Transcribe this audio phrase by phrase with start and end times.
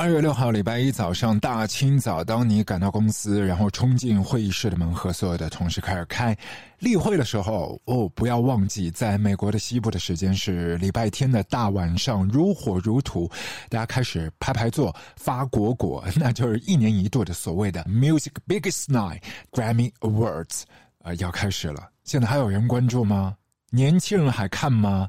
[0.00, 6.34] 二月六号，礼拜一早上大清早，当你赶到公司，然后冲进会议室的门，和所有的同事开始开
[6.78, 13.30] 例会的时候，哦，不要忘记，在美国的西部的时间是礼拜天的大晚上，如火如荼，
[13.68, 19.20] 大家开始排排坐发果果，那就是一年一度的所谓的 Music Biggest Night
[19.50, 20.62] Grammy Awards，
[21.02, 21.90] 呃，要开始了。
[22.04, 23.36] 现在还有人关注吗？
[23.70, 25.08] 年轻人还看吗？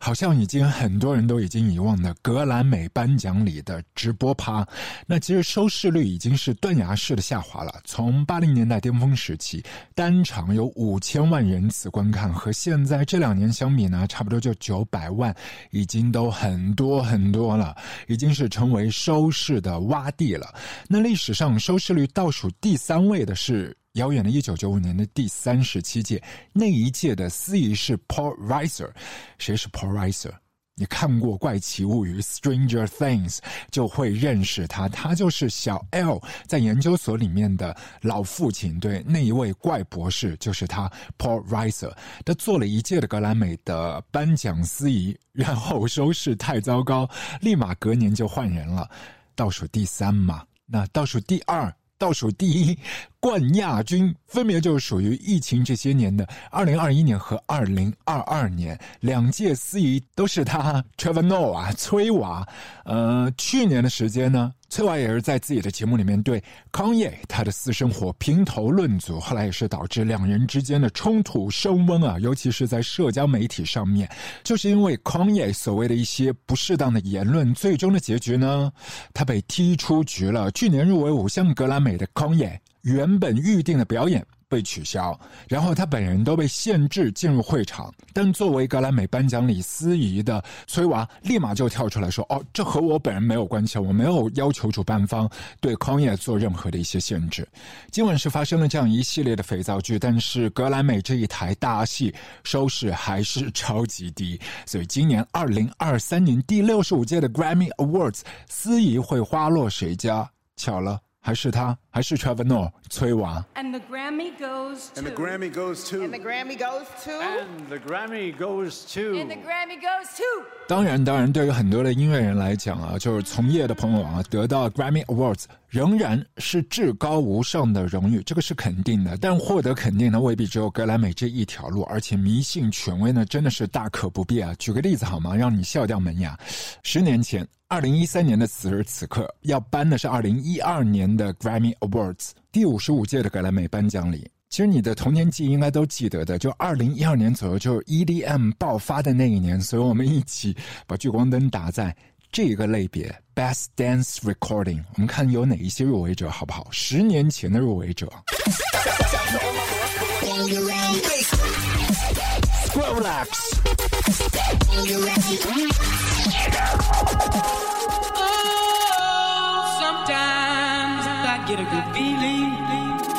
[0.00, 4.66] 好像已经很多人都已经遗忘的格兰美颁奖礼的直播趴，
[5.06, 7.72] 那其实收视率已经是断崖式的下滑了。
[7.84, 15.34] 从八零年代巅峰时期，单场有五千万人次观看，和现在这两年相比呢，差不多就九百万，
[15.70, 17.76] 已经都很多很多了，
[18.08, 20.52] 已经是成为收视的洼地了。
[20.88, 23.76] 那历史上收视率倒数第三位的是。
[23.94, 26.22] 遥远的一九九五年的第三十七届，
[26.52, 28.90] 那一届的司仪是 Paul Reiser。
[29.38, 30.32] 谁是 Paul Reiser？
[30.76, 33.38] 你看过《怪奇物语》（Stranger Things）
[33.70, 38.78] 就会认识他，他就是小 L 在研究所里面的老父亲。
[38.80, 41.92] 对，那一位怪博士就是他 Paul Reiser。
[42.24, 48.88] 他做了一届的格莱美的颁奖司仪，然后收视太糟糕，立马隔年就换人了。
[49.34, 51.74] 倒数第三嘛，那倒数第二。
[52.00, 52.78] 倒数第一
[53.20, 62.48] 冠亚军分别就是属于疫情这些年的二零二一年和二零二二年两届司仪都是他 Trevor Noah 崔娃。
[62.84, 74.10] 呃，去年的时间呢，崔娃也是在自己的节目里面对康业他的私生活评头论足，后来也是导致两人之间的冲突升温啊，尤其是在社交媒体上面，
[74.42, 78.72] 就是因为康业所谓的一些不适当的言论，最终的结局呢，
[79.12, 80.50] 他被踢出局了。
[80.52, 81.90] 去年入围五项格莱美。
[81.90, 87.94] 的康爷原本预定的表演被取消，然后他本人都被限制进入会场。
[88.12, 97.48] 但作为格莱美颁奖礼司仪的崔娃，立马就跳出来说：“哦，这和我本人没有关系，我没有要求主办方对康也做任何的一些限制。”
[97.92, 104.40] 今晚是发生了这样一系列的肥皂剧，但是格莱美这一台大戏收视还是超级低。
[104.66, 110.28] 所以今年二零二三年第六十五届的 Grammy Awards 司仪会花落谁家？
[110.56, 111.00] 巧了。
[111.22, 113.44] 还是他，还是 Trevor Noah 崔娃。
[113.54, 115.00] And the Grammy goes to.
[115.00, 116.02] And the Grammy goes to.
[116.02, 117.10] And the Grammy goes to.
[117.10, 119.00] And the Grammy goes to.
[119.00, 120.46] And the Grammy goes to.
[120.68, 129.16] 当然，当然，对于很多的音乐人来讲啊，就是从业的朋友啊，得到 Grammy Awards 仍然是至高无上的荣誉，这个是肯定的。
[129.16, 134.54] 但获得肯定呢，未必只有格莱美这一条路，而且迷信权威呢，真的是大可不必啊。
[134.58, 135.34] 举个例子好吗？
[135.34, 136.38] 让你笑掉门牙。
[136.84, 137.46] 十年前。
[137.72, 144.30] 二零一三年的此时此刻，要颁的是二零一二年的 Grammy Awards 第五十五届的格莱美颁奖礼。
[144.48, 149.60] 其实你的童年记忆应该都记得的，就二零一二年左右，就是 EDM 爆发的那一年。
[149.60, 151.94] 所以我们一起把聚光灯打在
[152.32, 156.66] 这个类别 Best Dance Recording，我们看有哪一些入围者，好不好？
[156.70, 158.08] 十年前的入围者。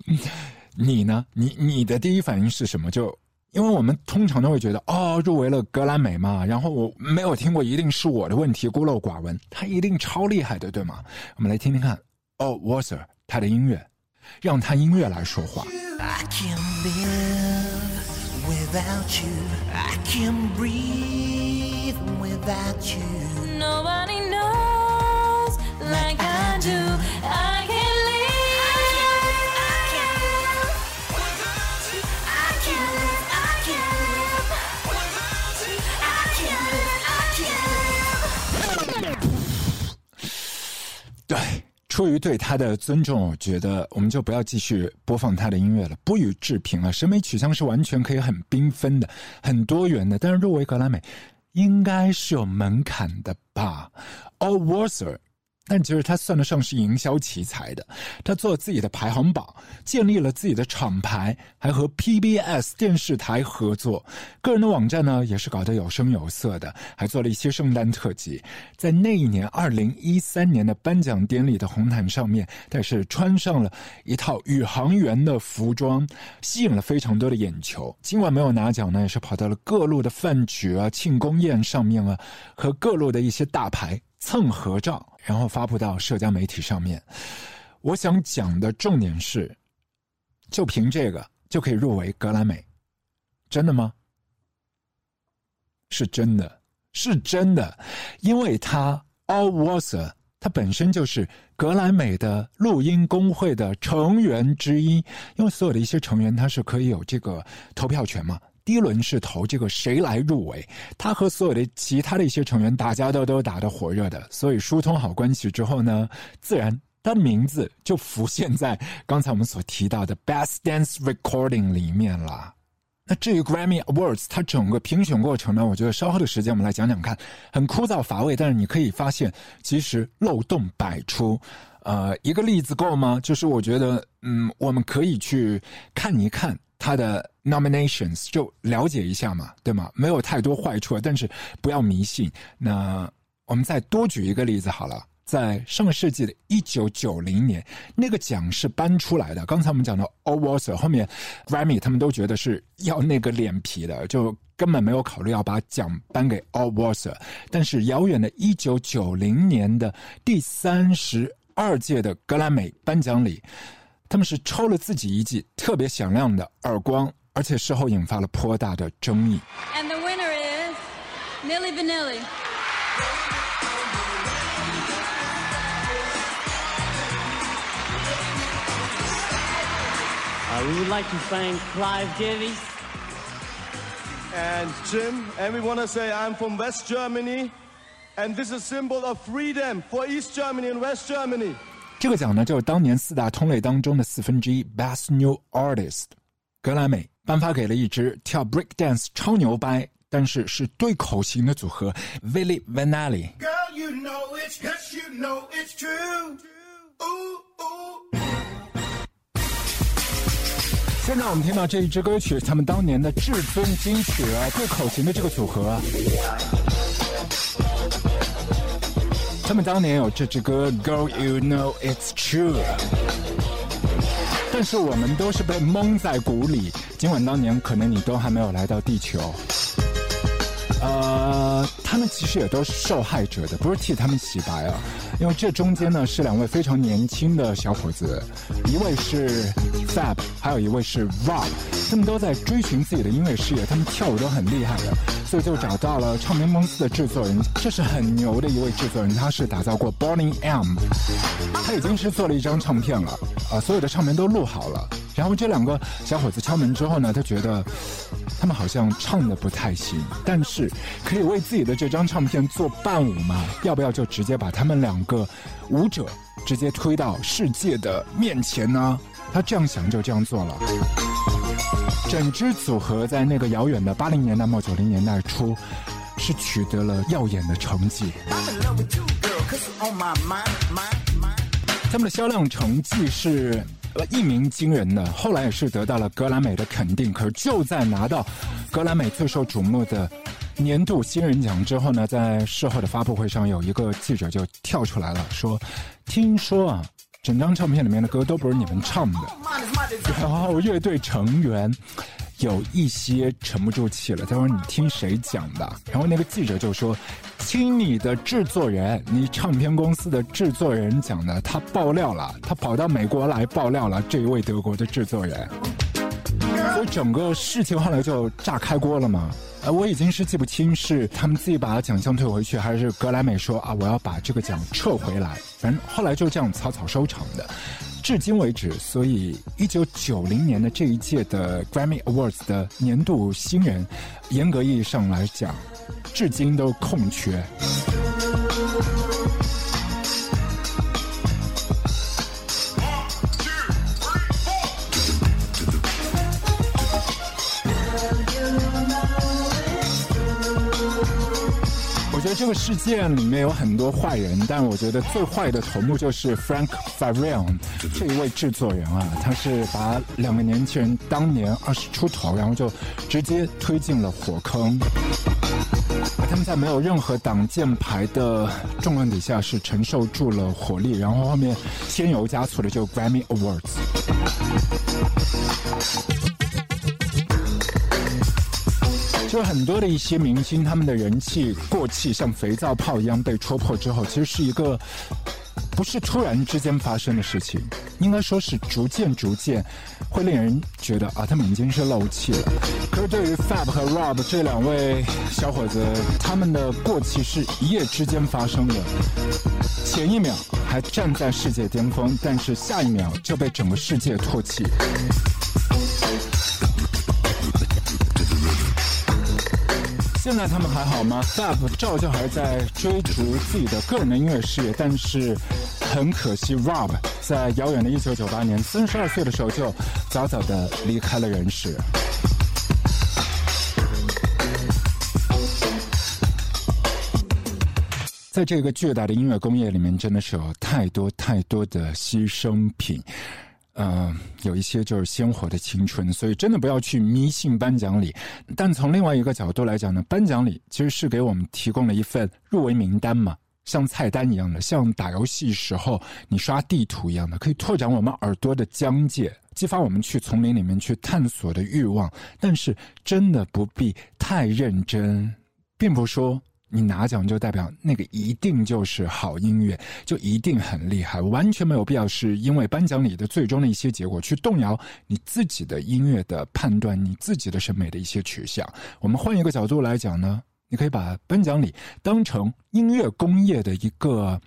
[0.75, 1.25] 你呢？
[1.33, 2.89] 你你的第一反应是什么？
[2.89, 3.13] 就
[3.51, 11.03] 因为我们通常都会觉得，哦，入围了格莱美嘛，然后我没有听过，一定是我的问题，孤陋寡闻，他一定超厉害的，对吗？
[11.35, 11.99] 我们来听听看，
[12.39, 13.86] 哦，Water，他的音乐，
[14.41, 15.65] 让他音乐来说话。
[16.00, 18.00] I can't live
[18.47, 19.30] without you.
[19.74, 23.03] I can't breathe without you.
[23.57, 26.69] Nobody knows like I do.
[27.24, 27.89] I can't.
[41.30, 41.58] live.
[41.99, 46.93] 出于对他的尊重，我觉得我们就不要继续播放他的音乐了，不予置评了。
[46.93, 49.09] 审美取向是完全可以很缤纷的、
[49.43, 51.03] 很多元的，但是入围格莱美
[51.51, 53.91] 应该是有门槛的吧
[54.37, 55.17] ？All Warser。
[55.69, 57.88] 但其实他算得上是营销奇才的，
[58.24, 59.48] 他做自己的排行榜，
[59.86, 64.04] 建立了自己的厂牌，还和 PBS 电视台合作。
[64.42, 68.42] 个人的网站呢，也是搞得有声有色的，还做了一些圣诞特辑。
[68.75, 73.71] 在那一年，二零一三年的颁奖典礼的红毯上面，他是穿上了
[74.06, 76.07] 一套宇航员的服装，
[76.42, 77.95] 吸引了非常多的眼球。
[78.01, 82.18] 尽管没有拿奖呢，也是跑到了各路的饭局啊、庆功宴上面啊，
[82.56, 84.01] 和各路的一些大牌。
[84.21, 86.99] 蹭合照，然后发布到社交媒体上面。
[87.81, 89.55] 我想讲的重点是，
[90.49, 92.65] 就凭这个就可以入围格莱美，
[93.47, 93.93] 真的吗？
[95.91, 96.59] 是真的，
[96.93, 97.77] 是真的，
[98.21, 104.95] 因为他 All Warser，他本身就是格莱美的录音工会的成员之一，
[105.35, 108.41] 因为所有的一些成员他是可以有这个投票权嘛。
[108.65, 110.67] 第一轮是投这个谁来入围，
[110.97, 116.07] 他和所有的其他的一些成员打交道都打得火热的，所以疏通好关系之后呢，
[116.41, 122.53] 自然他的名字就浮现在刚才我们所提到的 Best Dance Recording 里面了。
[123.06, 127.17] 那至于 Grammy Awards，它整个评选过程呢，我觉得稍后的时间我们来讲讲看，
[127.51, 129.33] 很枯燥乏味，但是你可以发现
[129.63, 131.39] 其实漏洞百出。
[131.81, 133.19] 呃，一个例子够吗？
[133.23, 135.59] 就是我觉得，嗯，我们可以去
[135.95, 136.56] 看一看。
[136.79, 139.91] 他的 nominations 就了解一下嘛，对吗？
[139.93, 141.29] 没有太多坏处，但是
[141.61, 142.31] 不要迷信。
[142.57, 143.07] 那
[143.45, 147.63] 我们再多举一个例子好了，在上个世纪的一九九零年，
[147.95, 149.45] 那个奖是颁出来的。
[149.45, 151.07] 刚才我们讲的 All Warser 后面
[151.47, 157.13] Grammy 他们都觉得是要那个脸皮的，就根本没有考虑要把奖颁给 All Warser。
[157.51, 159.93] 但是遥远的一九九零年的
[160.23, 163.41] 第三十二届的格莱美颁奖礼。
[164.11, 169.39] 他们是抽了自己一记特别响亮的耳光，而且事后引发了颇大的争议。
[169.75, 170.75] And the winner is
[171.45, 172.19] Milli Vanilli.
[191.99, 196.05] 这个奖呢就是当年四大通类当中的四分之一 best new artist
[196.61, 201.93] 格莱美颁发给了一支跳 break dance 超牛掰但是是对口型的组合
[202.23, 203.29] villi v a n a l l i
[211.05, 215.77] 现在我们听到这一支歌曲他们当年的至尊金曲啊对口型的这个组合
[219.49, 222.53] 他们当年有这支歌《Girl You Know It's True》，
[224.53, 226.71] 但是我们都是被蒙在鼓里。
[226.99, 229.33] 尽管当年可能你都还没有来到地球，
[230.81, 234.75] 呃，他们其实也都是受害者的，不是替他们洗白啊。
[235.19, 238.23] 因为这中间呢是两位非常年轻的小伙子，
[238.71, 239.51] 一位是
[239.87, 241.47] Fab，还有一位是 Rob，
[241.89, 244.94] 他们都在追寻自己的音乐事业，他们跳舞都很厉害的，
[245.27, 250.65] 所以就找到了唱片公司的制作人，这是很牛的一位制作人，他是打造过 Bonnie M，
[251.54, 253.11] 他已经是做了一张唱片了，
[253.51, 254.87] 啊，所有的唱片都录好了。
[255.19, 257.61] 然后这两个小伙子敲门之后呢，他觉得
[258.40, 260.71] 他们好像唱的不太行，但是
[261.04, 263.44] 可以为自己的这张唱片做伴舞吗？
[263.64, 265.28] 要不要就直接把他们两个
[265.68, 266.06] 舞者
[266.45, 268.97] 直接推到世界的面前呢？
[269.33, 270.56] 他这样想就这样做了。
[272.09, 275.54] 整支组合在那个遥远的八零年代末九零年代初，
[276.18, 278.14] 是取得了耀眼的成绩。
[281.92, 283.61] 他们的销量成绩是。
[284.09, 287.11] 一鸣惊人的，后来也是得到了格莱美的肯定。
[287.11, 288.25] 可是就在拿到
[288.71, 290.09] 格莱美最受瞩目的
[290.55, 295.59] 年度新人奖之后呢，在事后的发布会上，有一个记者就跳出来了，说
[296.05, 296.85] ：“听说啊，
[297.23, 299.19] 整张唱片里面的歌都不是你们唱的。”
[300.19, 301.73] 然后乐队成员。
[302.39, 304.25] 有一些沉不住气了。
[304.25, 306.95] 他说：“你听谁讲的？”然后那个记者就说
[307.39, 311.41] ：“听你的制作人，你唱片公司的制作人讲的。
[311.41, 314.01] 他爆料了，他跑到美国来爆料了。
[314.09, 315.49] 这一位德国的制作人，
[316.73, 319.29] 所以整个事情后来就炸开锅了嘛。
[319.63, 325.37] 呃，我已经是记不清是他们自己把奖项退回去，还是格莱美说啊，我要把这个奖撤回来。
[325.57, 327.45] 反正后来就这样草草收场的。”
[328.01, 333.85] 至今为止，所以一九九零年的这一届的 Grammy Awards 的年度新人，
[334.29, 335.53] 严格意义上来讲，
[336.13, 337.44] 至今都空缺。
[352.36, 357.57] 这个事件里面有很多坏人，但我觉得最坏的头目就是 Frank Farion
[357.94, 362.71] 这一位制作人啊，他是把两个年轻人当年二十出头，然后就
[363.09, 364.80] 直接推进了火坑。
[366.30, 371.56] 他们在没有任何挡箭牌的重量底下，是承受住了火力，然后后面
[371.90, 373.59] 添油加醋的就 Grammy Awards。
[379.30, 384.78] 就很多的一些明星，他们的人气过气，像肥皂泡一样被戳破之后，其实是一个
[385.78, 387.62] 不是突然之间发生的事情，
[388.00, 389.64] 应该说是逐渐逐渐
[390.09, 392.40] 会令人觉得啊，他们已经是漏气了。
[392.92, 395.86] 可是对于 Fab 和 Rob 这两位小伙子，
[396.19, 398.74] 他们的过气是一夜之间发生的，
[399.86, 400.36] 前一秒
[400.68, 404.66] 还站在世界巅峰，但是下一秒就被整个世界唾弃。
[410.21, 415.33] 现在他们还好吗？Fab 照旧还在追逐自己的个人的音乐事业，但是
[415.80, 419.73] 很可惜，Rob 在遥远的1998年三十二岁的时候就
[420.09, 421.78] 早早的离开了人世。
[428.30, 433.02] 在这个巨大的音乐工业里面，真的是有太多太多的牺牲品。
[433.81, 438.14] 嗯，有一些就是鲜活的青春，所以真的不要去迷信颁奖礼。
[438.54, 452.12] 但从另外一个角度来讲呢，颁奖礼其实是给我们提供了一份入围名单嘛，像菜单一样的，像打游戏时候你刷地图一样的，可以拓展我们耳朵的疆界，激发我们去丛林里面去探索的欲望。
[452.38, 455.33] 但是真的不必太认真，
[455.78, 456.42] 并不说。
[456.69, 468.68] 你拿奖就代表那个一定就是好音乐，就一定很厉害，完全没有必要是因为颁奖礼的最终的一些结果去动摇你自己的音乐的判断，你自己的审美的一些取向。
[468.99, 474.40] 我们换一个角度来讲呢，你可以把颁奖礼当成音乐工业的一个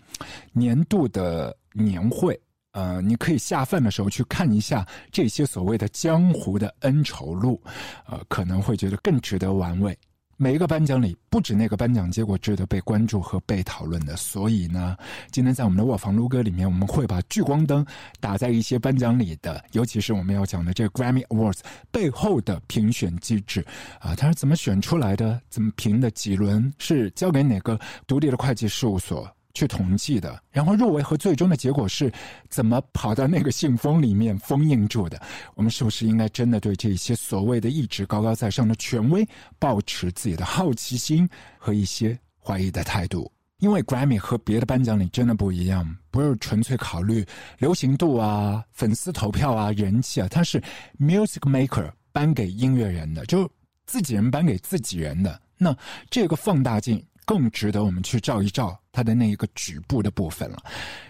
[0.52, 7.60] 年度的年会，呃，你可以下饭的时候去看一下这些所谓的江湖的恩仇录，
[8.06, 9.98] 呃，可能会觉得更值得玩味。
[10.42, 14.96] 每一个颁奖礼，不止那个颁奖结果值得被关注和被讨论的，所以呢，
[15.30, 17.86] 今天在我们的卧房撸歌里面，我们会把聚光灯
[18.18, 21.60] 打在一些颁奖礼的，尤其是我们要讲的这个 Grammy Awards
[21.92, 23.64] 背后的评选机制
[24.00, 25.40] 啊，它是怎么选出来的？
[25.48, 26.10] 怎么评的？
[26.10, 29.32] 几轮是交给哪个独立的会计事务所？
[29.54, 32.12] 去统计的，然后入围和最终的结果是
[32.48, 35.20] 怎么跑到那个信封里面封印住的？
[35.54, 39.26] 我们是不是应该真的对这些所谓的一直高高在上的权威，
[39.58, 41.28] 保持自己的好奇心
[41.58, 43.30] 和一些怀疑的态度？
[43.58, 47.24] 因为 Grammy 和别的颁奖礼真的不一样，不是纯粹考虑
[47.58, 50.60] 流行度啊、粉丝投票啊、人气啊，它是
[50.98, 53.48] Music Maker 颁给音乐人的，就
[53.86, 55.40] 自己人颁给自己人的。
[55.58, 55.76] 那
[56.10, 57.04] 这个放大镜。
[57.24, 60.56] 更值得我们去照一照他的那一个局部的部分了。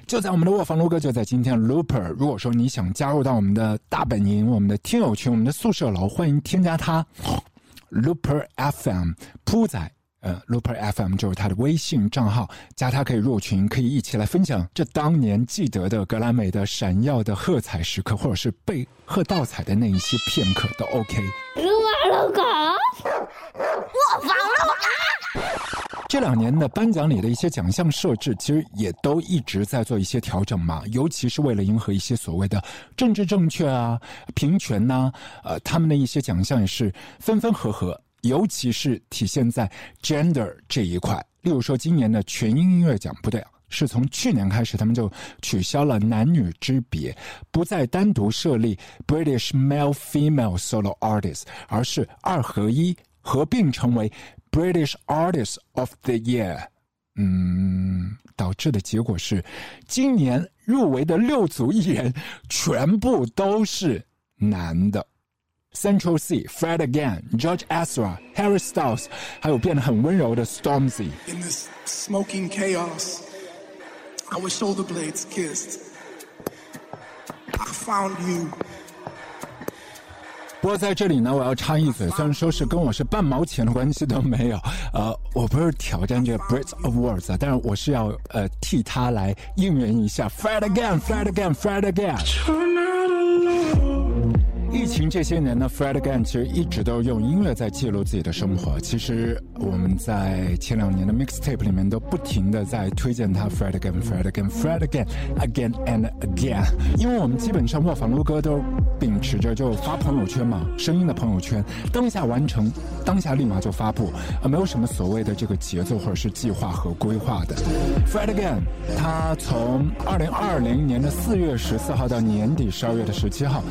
[0.07, 2.09] 就在我们的卧房录歌，就在今天 Looper。
[2.11, 7.07] 如果说你想加入到我们的大本营、我们的听友群、我们的宿舍楼，欢迎添加他
[7.91, 9.13] Looper FM
[9.45, 9.91] 铺仔。
[10.21, 21.21] 呃，Looper FM 就是他的微信账号，加他可以入群，可以一起来分享这当年记得的格莱美的闪耀的喝彩时刻，或者是被喝倒彩的那一些片刻都 OK。
[21.57, 25.12] 撸啊撸狗，卧房撸啊。
[26.13, 32.63] 这两年的颁奖礼的一些奖项设置，其实也都一直在做一些调整嘛，尤其是为了迎合一些所谓的
[32.99, 33.99] 政治正确啊、
[34.35, 35.11] 平权呐，
[35.43, 39.67] 呃，他们的一些奖项也是分分合合，尤其是体现在
[40.03, 41.17] gender 这一块。
[41.41, 47.17] 例如说，今年的全英音乐奖不对，是从去年开始，他们就取消了男女之别，
[47.51, 54.13] 不再单独设立 British Male Female Solo Artist，而是二合一合并成为。
[54.52, 56.68] British Artist of the Year，
[57.16, 59.44] 嗯，导致的结果是，
[59.88, 62.14] 今年入围的六组艺人
[62.50, 64.04] 全部都是
[64.36, 65.06] 男的。
[65.74, 69.06] Central C、Fred Again、George Ezra、Harry Styles，
[69.40, 73.20] 还有变得很温柔的 Stormzy。In this smoking chaos,
[74.32, 75.82] our shoulder blades kissed.
[77.54, 78.50] I found you.
[80.63, 84.57] 不过在这里呢，我要插一嘴，虽然说是跟我是半毛钱的关系都没有，
[84.93, 92.72] 呃，我不是挑战这个 Brit Awards，但是我是要呃替他来应援一下 Fight Again，Fight Again，Fight again。
[94.93, 98.79] 情这些年呢，Fred again 其实一直都用音乐在记录自己的生活。
[98.81, 106.63] 其实我们在前两年的 mixtape 里面都不停的在推荐他 Fred again，Fred again，Fred again，again and again。
[106.99, 108.61] 因为我们基本上卧房录歌都
[109.01, 112.71] 秉持着就发朋友圈嘛，声音的朋友圈，当下完成，
[113.03, 117.57] 当下立马就发布，啊，没有什么所谓的这个节奏或者是计划和规划的。
[118.07, 118.61] Fred Again，
[118.99, 123.63] 他从二零二零年的四月十四号到年底十二月的十七号，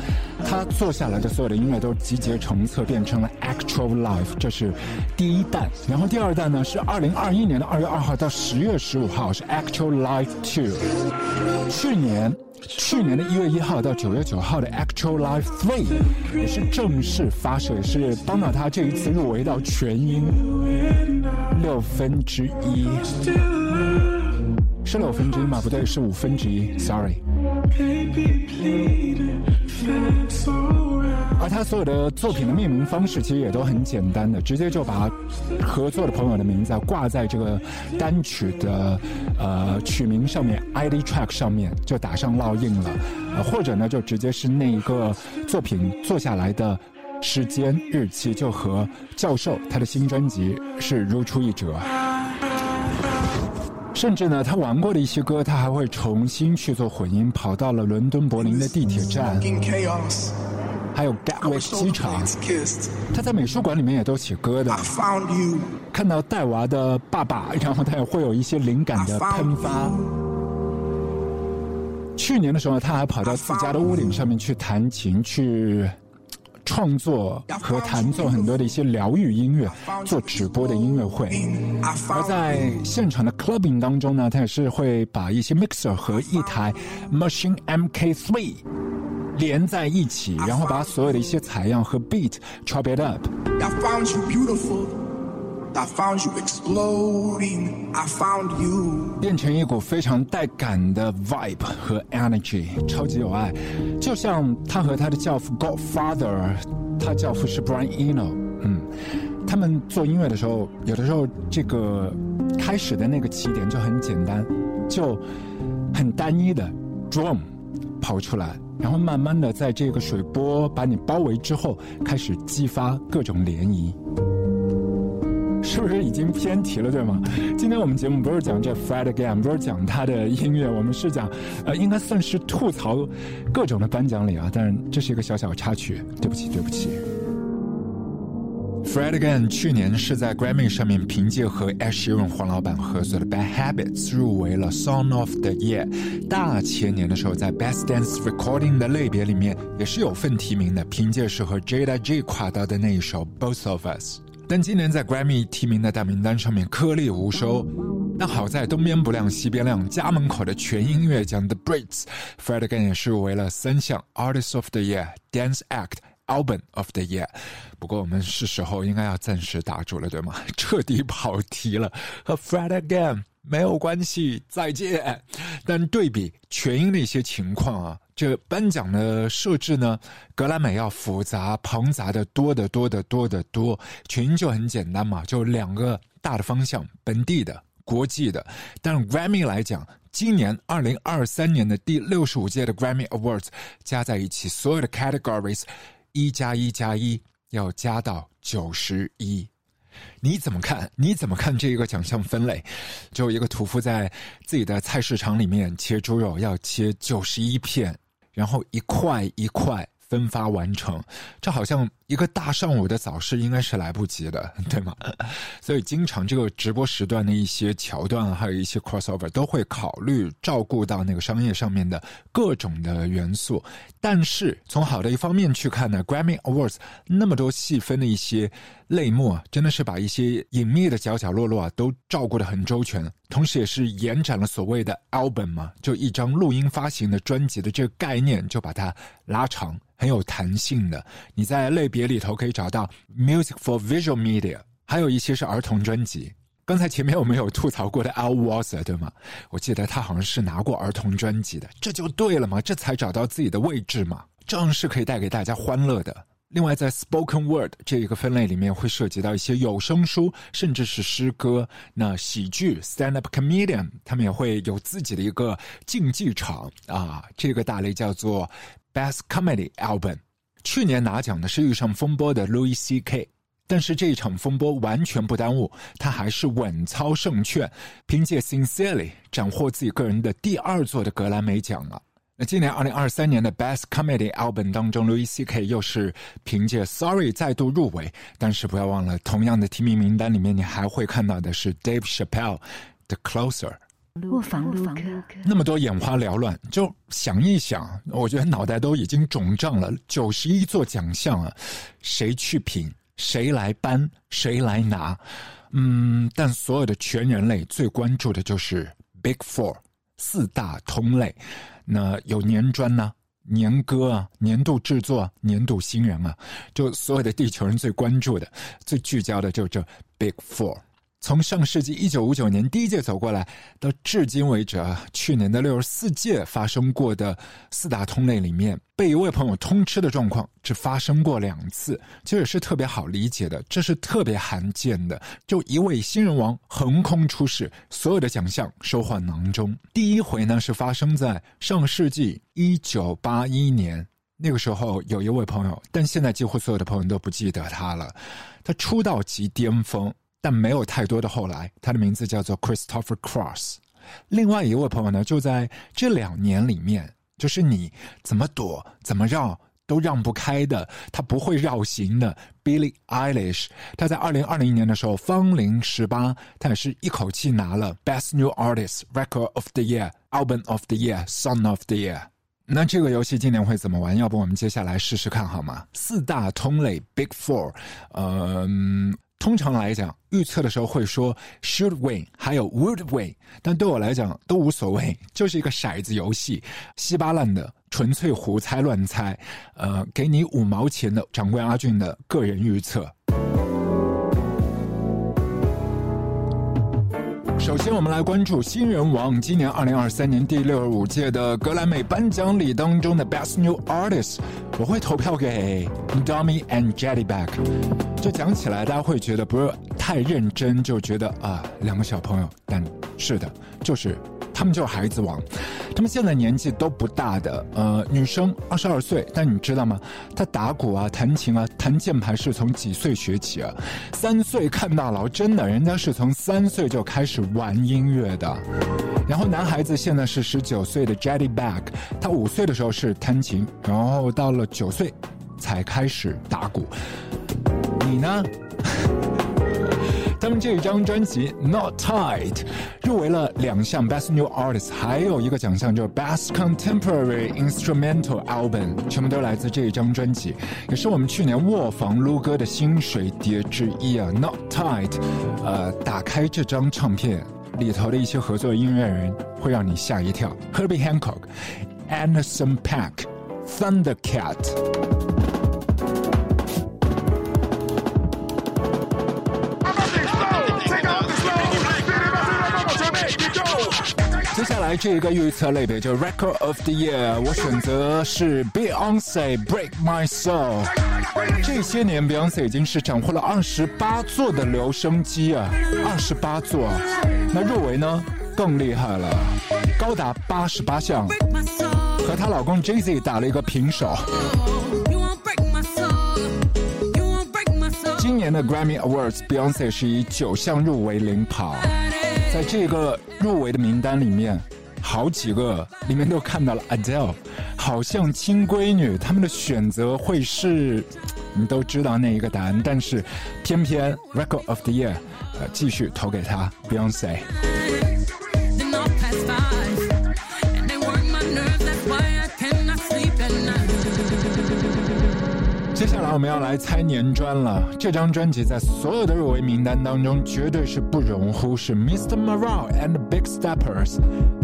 [0.44, 4.72] 他坐下来的所有的音乐都集结成册，变成了 Actual Life，这是
[5.16, 5.70] 第一弹。
[5.88, 10.72] 然后第二弹呢是二零二一年的二月二号到十月十五号是 Actual Life Two。
[11.68, 12.34] 去年。
[12.64, 15.84] 去年的一月一号到九月九号的 Actual Life Three
[16.32, 20.22] 也是正式发射，也是帮到他这一次入围到全英
[21.60, 22.86] 六分之一，
[24.84, 25.60] 是六分之一吗？
[25.60, 27.16] 不对，是五分之一，Sorry。
[31.42, 35.10] 而他所有的作品的命名方式其实也都很简单的，直接就把
[35.60, 37.60] 合作的朋友的名字挂在这个
[37.98, 38.96] 单曲的
[39.40, 42.90] 呃曲名上面，ID track 上面就打上烙印了，
[43.36, 45.12] 呃或者呢就直接是那一个
[45.48, 46.78] 作品做下来的
[47.20, 51.74] 时间日期，就和教授他的新专辑是如出一辙。
[53.94, 59.38] 甚至呢，他玩过的一些歌，他还会重新去做混音，跑到了伦敦、柏林的地铁站，
[60.94, 62.22] 还有 Gatwick 机场。
[63.14, 64.74] 他在美术馆里面也都写歌的。
[65.92, 69.90] 看到带娃的爸爸，然后他也会有一些灵感的喷发。
[72.16, 75.88] 去年的时候，他还跑到自家的屋顶上面去弹琴去。
[76.64, 79.68] 创作和弹奏很多的一些疗愈音乐，
[80.04, 81.28] 做直播的音乐会，
[82.08, 86.72] 而在现场的 clubbing 当中呢，他也是会把一些 mixer 和一台
[87.12, 88.54] Machine MK3
[89.38, 92.34] 连在一起，然后把所有的一些采样和 beat
[92.64, 93.20] chop it up。
[95.74, 97.90] I found you exploding.
[97.94, 99.18] I found you.
[99.22, 103.50] 变成一股非常带感的 vibe 和 energy，超级有爱，
[103.98, 106.54] 就像他和他的教父 Godfather，
[107.00, 108.82] 他教父是 Brian Eno，嗯，
[109.46, 112.12] 他们做音乐的时候，有的时候这个
[112.58, 114.44] 开始的那个起点就很简单，
[114.90, 115.18] 就
[115.94, 116.70] 很单一的
[117.10, 117.38] drum
[118.02, 123.94] 跑出来，然后慢慢的在这个水波把你包围之后，开始激发各种涟漪。
[125.64, 127.22] 是不是已经偏题了，对吗？
[127.56, 131.30] 今天我们节目不是讲这 Fred Again，不是讲他的音乐，我们是讲，
[131.64, 133.08] 呃，应该算是吐槽
[133.52, 134.50] 各种的颁奖礼啊。
[134.52, 136.88] 但是这是一个小小插曲，对不起，对不起。
[138.84, 145.88] Fred Again 去年是在 Grammy 上面凭借和 Asheron 黄老板合作的 Bad Habits 入围了 Song of the Year。
[146.28, 154.18] 大前年的时候，在 Best Dance Recording 的类别里面也是有份提名的，凭借是和 Jada J 跨到的那一首 Both of Us。
[154.46, 157.66] 但今年在 Grammy 提名的大名单上面颗粒无收。
[158.18, 167.26] 但好在东边不亮西边亮，家门口的全音乐奖 The Brits，Fred Again 也是入围了三项 Artist of the Year、Dance Act、Album of the Year。
[167.82, 170.36] 不过我们是时候应该要暂时打住了，对吗？
[170.56, 171.90] 彻底跑题了，
[172.24, 175.20] 和 Fred Again 没有关系，再见。
[175.64, 177.98] 但对比全英的一些情况啊。
[178.14, 179.98] 这颁奖的设置呢，
[180.36, 188.46] 格莱美要复杂庞杂的多得多得多得多，全英就很简单嘛，就两个大的方向，本地的、国际的。
[188.80, 193.46] 但 Grammy 来讲，今年二零二三年的第六十五届的 Grammy Awards
[193.82, 195.62] 加在一起，所有的 categories
[196.12, 197.20] 一加一加一
[197.52, 199.48] 要加到九十一。
[200.20, 200.90] 你怎么看？
[200.96, 202.62] 你怎么看这一个奖项分类？
[203.12, 204.12] 就一个屠夫在
[204.44, 207.98] 自己的菜市场里面切猪肉，要切九十一片。
[208.32, 211.02] 然后一块一块分发完成，
[211.40, 211.88] 这好像。
[212.12, 214.94] 一个大上午的早市应该是来不及的， 对吗？
[215.62, 223.64] 所以经常这个直播时段的一些桥段，还有一些 crossover 都会考虑照顾到那个商业上面的各种的元素。
[223.98, 228.50] 但是从好的一方面去看呢，Grammy Awards 那么多细分的一些
[228.88, 238.94] 类目啊，真的是把一些隐秘的角角落落啊都照顾的很周全，同时也是延展了所谓的 album 嘛，就一张录音发行的专辑的这个概念，就把它
[239.24, 239.80] 拉长。
[239.94, 246.32] 很有弹性的，你在类别里头可以找到 music for visual media，还有一些是儿童专辑。
[246.64, 249.10] 刚才前面我们有吐槽过的 Al w a s e r 对吗？
[249.50, 256.24] 我记得他好像是拿过儿童专辑的，这就对了嘛，这才找到自己的位置嘛，这样是可以带给大家欢乐的。
[256.48, 261.68] 另外，在 spoken word 这一个分类里面，会涉及到一些有声书，甚至是诗歌。
[261.94, 268.48] 那喜剧 stand up comedian，他们也会有自己的一个竞技场啊，这个大类叫做。
[268.94, 270.18] Best Comedy Album，
[270.64, 273.28] 去年拿奖的是遇上风波的 Louis C.K.，
[273.66, 277.70] 但是这一场风波完全不耽误，他还是稳操胜券，
[278.06, 282.00] 凭借 Sincerely 斩获自己个人的第二座的格莱美奖了！
[282.34, 285.66] 那今年二零二三年的 Best Comedy Album 当中，Louis C.K.
[285.66, 286.12] 又是
[286.44, 288.12] 凭借 Sorry 再度入围。
[288.38, 292.58] 但是不要忘了，同样的提名名单里面，你还会看到的是 Dave Chappelle
[293.06, 293.72] 的 Closer。
[294.30, 295.00] 卧房录歌，
[295.42, 299.90] 那么多眼花缭乱，就想一想，我觉得脑袋都已经肿胀了。
[300.06, 301.50] 九十一座奖项啊，
[302.02, 302.92] 谁去品？
[303.16, 304.08] 谁来颁？
[304.28, 305.18] 谁来拿？
[305.70, 308.86] 嗯，但所有的全人类最关注的就是
[309.22, 309.74] Big Four
[310.18, 311.34] 四大通类。
[311.86, 313.10] 那有年专呢、
[313.42, 316.36] 年歌啊、年度制作、啊年度新人啊，
[316.74, 318.46] 就所有的地球人最关注的、
[318.84, 319.82] 最聚焦的，就这
[320.18, 320.78] Big Four。
[321.22, 323.46] 从上世纪一九五九年第一届走过来，
[323.78, 327.38] 到至今为止啊，去年的六十四届发生过的
[327.70, 339.72] 四大通类里面，被一位朋友通吃的状况只发生过两次，这也是特别好理解的，这是特别罕见的，就一位新人王横空出世，所有的奖项收获囊中。
[339.94, 344.04] 第一回呢是发生在上世纪一九八一年，
[344.36, 348.12] 那个时候有一位朋友，但现在几乎所有的朋友都不记得他了，
[348.64, 350.12] 他出道即巅峰。
[350.42, 353.76] 但没有太多的后来，他的名字叫做 Christopher Cross。
[354.28, 357.90] 另外一位朋友呢，就在这两年里面，就是你
[358.24, 363.66] 怎么躲、怎么绕都让不开的，他不会绕行的 Billie Eilish。
[363.96, 372.20] 他在二零二零年的时候芳龄十八，他也是一口气拿了 Best New Artist、Record of the Year、Album of the Year、Song of the Year。
[372.66, 374.16] 那这个游戏今年会怎么玩？
[374.16, 375.86] 要不我们接下来试试看好吗？
[375.92, 377.72] 四大通类 Big Four，
[378.14, 379.16] 嗯。
[379.42, 386.62] 通常来讲，预测的时候会说 should win，还有 would win，但对我来讲都无所谓，就是一个骰子游戏，
[386.94, 389.36] 稀巴烂的，纯粹胡猜乱猜。
[389.74, 393.04] 呃，给你五毛钱的掌柜阿俊的个人预测。
[397.58, 404.38] 首先，我们来关注新人王，今年二零二三年第六十五届的格莱美颁奖礼当中的 Best New Artist，
[404.78, 405.88] 我会投票给
[406.26, 407.48] Domi and Jetty Back。
[408.20, 412.82] 就讲起来，大家会觉得不是太认真，就觉得啊，两个小朋友，但
[413.16, 413.50] 是的，
[413.82, 414.18] 就是。
[414.54, 415.40] 他们就是孩子王，
[415.94, 419.98] 他们现在年纪都不大的，呃，女生二十二岁，但你知道吗？
[420.36, 423.74] 她打鼓啊、弹琴啊、弹键盘是从几岁学起啊？
[424.12, 428.56] 三岁看大佬，真的，人家是从三岁就开始玩音乐的。
[429.28, 431.82] 然后男孩子现在是十九岁的 Jetty Back，
[432.20, 435.12] 他五岁的时候是弹琴，然后到了九岁
[435.58, 436.86] 才开始打鼓。
[438.06, 438.42] 你呢？
[440.42, 442.52] 他们这一张专辑《Not Tight》
[443.04, 450.56] 入围了两项 Best New Artist，还有一个奖项就是 Best Contemporary Instrumental Album，全部都来自这一张专辑，
[450.88, 454.32] 也是我们去年卧房撸歌的新水碟之一啊。
[454.36, 455.10] 《Not Tight》，
[455.64, 457.40] 呃，打开这张唱片
[457.78, 461.38] 里头的一些合作音乐人会让你吓一跳：Herbie Hancock、
[462.10, 463.26] Anderson Paak、
[463.64, 465.61] Thundercat。
[474.54, 480.84] 接下来这一个预测类别就 Record of the Year，我选择是 Beyonce Break My Soul。
[481.62, 485.70] 这些年 Beyonce 已经是斩获了二十八座的留声机啊，
[486.04, 486.90] 二十八座。
[487.54, 488.22] 那入围呢
[488.54, 489.28] 更厉害了，
[489.98, 491.26] 高达八十八项，
[492.18, 494.14] 和她老公 Jay Z 打了一个平手。
[498.18, 501.74] 今年的 Grammy Awards，Beyonce 是以九项入围领跑。
[502.52, 504.60] 在这个入围的名单里面，
[505.00, 507.32] 好几个里面都看到了 Adele，
[507.78, 511.02] 好像亲闺女，他们的选择会是，
[511.54, 513.24] 你都知道那一个答案，但是
[513.64, 515.14] 偏偏 Record of the Year，
[515.58, 517.38] 呃，继续投给他 Beyonce。
[526.02, 527.80] 接下来我们要来猜年专了。
[527.96, 531.94] 这张专辑在所有的入围名单当中，绝对是不容忽视。
[531.94, 532.34] Mr.
[532.36, 534.18] Morale and Big Steppers，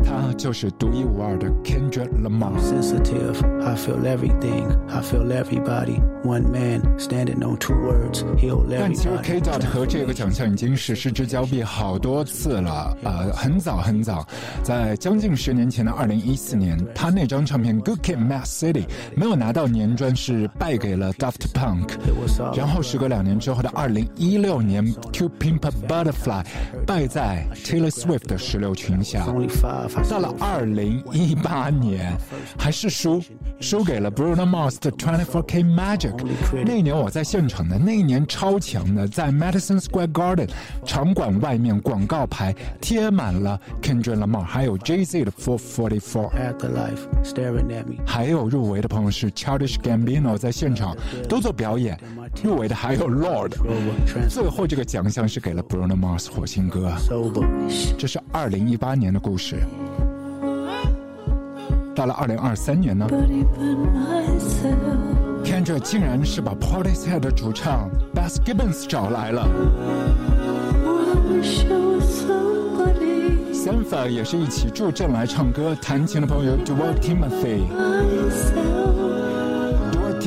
[0.08, 2.58] 他就是独一无二的 Kendrick Lamar。
[2.58, 6.00] Sensitive, I feel everything, I feel everybody.
[6.24, 9.10] One man standing on two words, heal 但其实.
[9.22, 12.96] K Dot 和这个奖项已经是失之交臂好多次了。
[13.04, 14.26] 呃，很早很早，
[14.62, 18.82] 在将近十年前的二零一四年，他那张唱片《Good Kid, Mad City》
[19.14, 21.90] 没有拿到年专，是败给了 Daft Punk。
[22.56, 26.42] 然后时隔两年之后的二零一六年，《To Pimp a Butterfly》
[26.86, 29.26] 败在 Taylor Swift 的石榴裙下。
[30.08, 32.16] 到了二零一八年，
[32.58, 33.22] 还是输，
[33.60, 36.14] 输给了 Bruno Mars 的 Twenty Four K Magic。
[36.64, 40.48] 那年我在现场的，那一年超强的，在 Madison Square Garden
[40.84, 46.30] 场馆外面广告牌贴满了 Kendrick Lamar，还有 Jay Z 的 Four Forty Four。
[48.06, 50.96] 还有入围的朋友是 Childish Gambino，在现场
[51.28, 51.98] 都做表演。
[52.42, 53.52] 入围的还有 Lord，
[54.28, 56.92] 最后这个奖项是给了 Bruno Mars 火星哥。
[57.98, 59.56] 这是二零一八年的故事。
[61.94, 63.06] 到了二零二三年呢
[65.44, 69.48] ，Kendrick 竟然是把 Portishead 的主唱 Bass Gibbons 找来了。
[73.52, 77.64] Sanfa 也是一起助阵来唱歌，弹琴的朋友 Dwayne Timothy。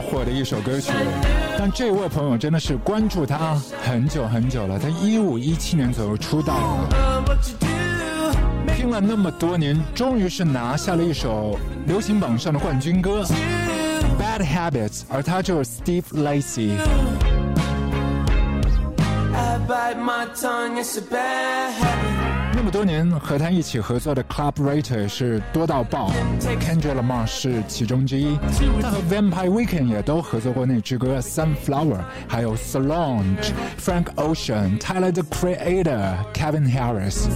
[0.00, 0.92] 火的一首歌曲。
[1.58, 7.24] 但这位朋友真的是关注他很久很久了，他一五一七年左右出道了，
[8.74, 13.22] 拼了那么多年，终于是拿下了一首流行榜上的冠军歌
[14.20, 16.76] 《Bad Habits》，而他就是 Steve Lacy。
[22.58, 26.10] 这么多年和他一起合作的 Club Rater 是多到爆
[26.60, 28.36] ，Kendrick Lamar 是其中之一。
[28.82, 37.28] 他和 Vampire Weekend 也都合作过那支歌 Sunflower，还有 Solange、Frank Ocean、Tyler the Creator、Kevin Harris。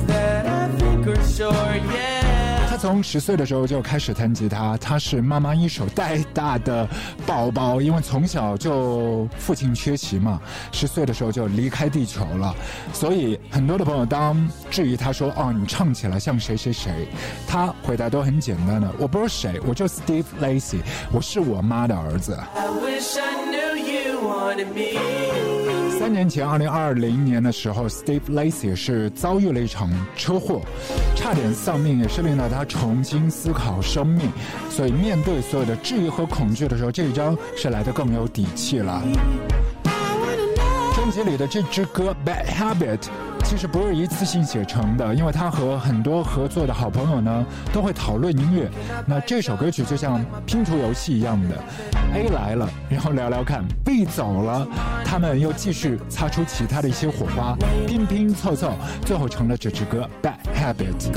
[2.72, 6.88] 他从十岁的时候就开始弹吉他，他是妈妈一手带大的
[7.26, 10.40] 宝宝，因为从小就父亲缺席嘛，
[10.72, 12.54] 十岁的时候就离开地球了，
[12.90, 17.06] 所以很多的朋友当质疑他说：“哦，你唱起来像谁谁谁？”
[17.46, 20.78] 他回答都很简单的：“我不是谁，我就 Steve Lacy，
[21.12, 25.61] 我是我妈的儿子 i wish i knew you wanted me。”
[26.02, 30.60] 三年前，二零二零年的时候，Steve Lacy 是遭遇了一场车祸，
[31.14, 34.28] 差点丧命，也是令到他重新思考生命。
[34.68, 39.00] 所以，面对所有的质疑和恐惧的时候，这一张是来的更有底气了。
[41.12, 42.96] 专辑里的这支歌《Bad Habit》。
[43.44, 48.70] 其实不是一次性写成的，因为他和很多合作的好朋友呢都会讨论音乐。
[49.05, 51.57] 那这首歌曲就像拼图游戏一样的
[52.14, 54.66] ，A 来了，然后聊聊看；B 走了，
[55.05, 57.55] 他们又继续擦出其他的一些火花，
[57.87, 58.72] 拼拼凑凑，
[59.05, 61.12] 最后成了这支歌《Bad Habit》。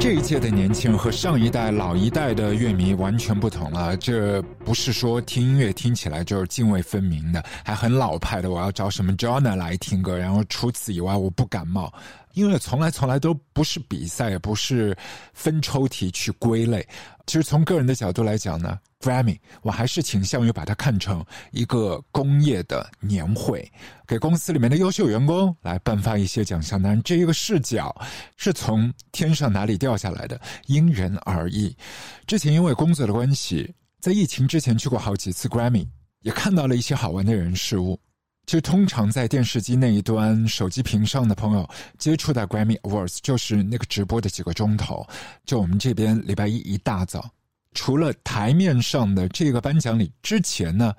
[0.00, 3.94] 这一届的年轻和上一代、老一代的乐迷完全不同了。
[3.98, 8.52] 这不是说听音乐听起来就是泾渭分明的，还很老派的。
[8.52, 11.92] 我要找什么 Jona 来听歌，然后除此以外我不感冒。
[12.34, 14.96] 音乐从来从来都不是比赛，也不是
[15.34, 16.86] 分抽题去归类。
[17.26, 23.68] 其实从个人的角度来讲呢，Grammy 我还是倾向于把它看成一个工业的年会，
[24.06, 26.80] 给公司里面的优秀员工来颁发一些奖项。
[26.80, 27.92] 当然，这一个视角
[28.36, 31.76] 是从天上哪里掉下来的，因人而异。
[32.24, 35.86] 之前因为工作的关系，在疫情之前去过好几次 Grammy，
[36.22, 38.00] 也看到了一些好玩的人事物。
[38.46, 45.06] 其实，通常在电视机那一端、手机屏上的朋友接触到 Grammy Awards，就是那个直播的几个钟头。
[45.44, 47.30] 就我们这边礼拜一一大早，
[47.74, 50.92] 除了台面上的这个颁奖礼之前呢，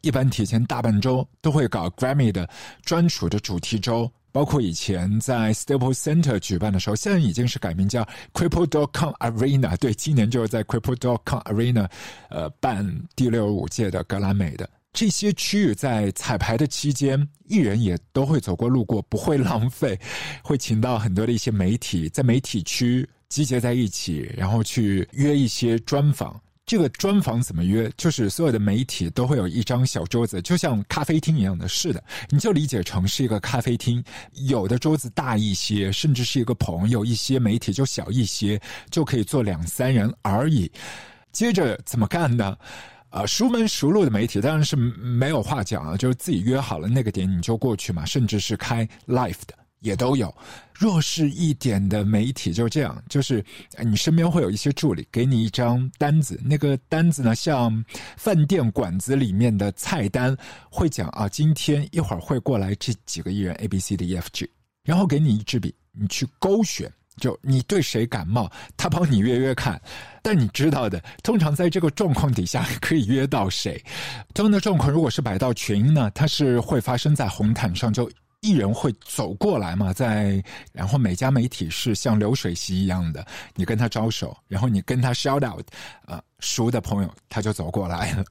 [0.00, 2.48] 一般提前大半周都会搞 Grammy 的
[2.82, 9.74] 专属的主题周，包括以前在 Staple Center 举办的时候，现在已经是改名叫 Crypto.com Arena。
[9.78, 11.88] 对，今年就是在 Crypto.com Arena，
[12.28, 14.68] 呃，办第六十五届的格莱美的。
[14.92, 19.98] 这些区域在彩排的期间，艺人也都会走过路过，不会浪费，
[20.44, 26.38] 会请到很多的一些媒体，在媒体区集结在一起，然后去约一些专访。
[26.66, 27.88] 这个专访怎么约？
[27.96, 31.68] 就是所有的媒体都会有一张小桌子，就像咖啡厅一样的。
[31.68, 34.02] 是的，你就理解成是一个咖啡厅，
[34.32, 40.68] 有的桌子大一些，甚至是一个棚；有一些媒体就小一些，就可以坐两三人而已。
[41.30, 42.56] 接着怎么干呢？
[43.10, 49.54] 啊，熟门熟路的媒体当然是没有话讲啊，就是自己约好了那个点你就过去嘛，甚至是开 live 的
[49.86, 50.34] 也都有。
[50.74, 53.42] 弱势一点的媒体就这样，就是
[53.78, 57.82] 你身边会有一些助理给你一张单子，那个单子呢像
[58.16, 60.36] 饭店馆子里面的菜单，
[60.68, 64.50] 会讲啊，今天一会儿会过来这几个艺人 A、B、C、D、E、F、G。
[64.84, 66.92] 然后给你一支笔，你去勾选。
[67.18, 68.46] 就你对谁感冒，
[68.76, 69.80] 他帮你约约看。
[70.22, 73.82] 但你知道的，通常在这个状况底下可以约到谁？
[74.34, 78.06] 这样的状况如果是摆到群呢，它是会发生在红毯上，就
[78.46, 80.40] 艺人会走过来嘛，在
[80.72, 85.66] 然后每家媒体是像流水席一样的，你跟他招手，然后你跟他 shout out，
[86.06, 88.24] 呃，熟的朋友他就走过来了。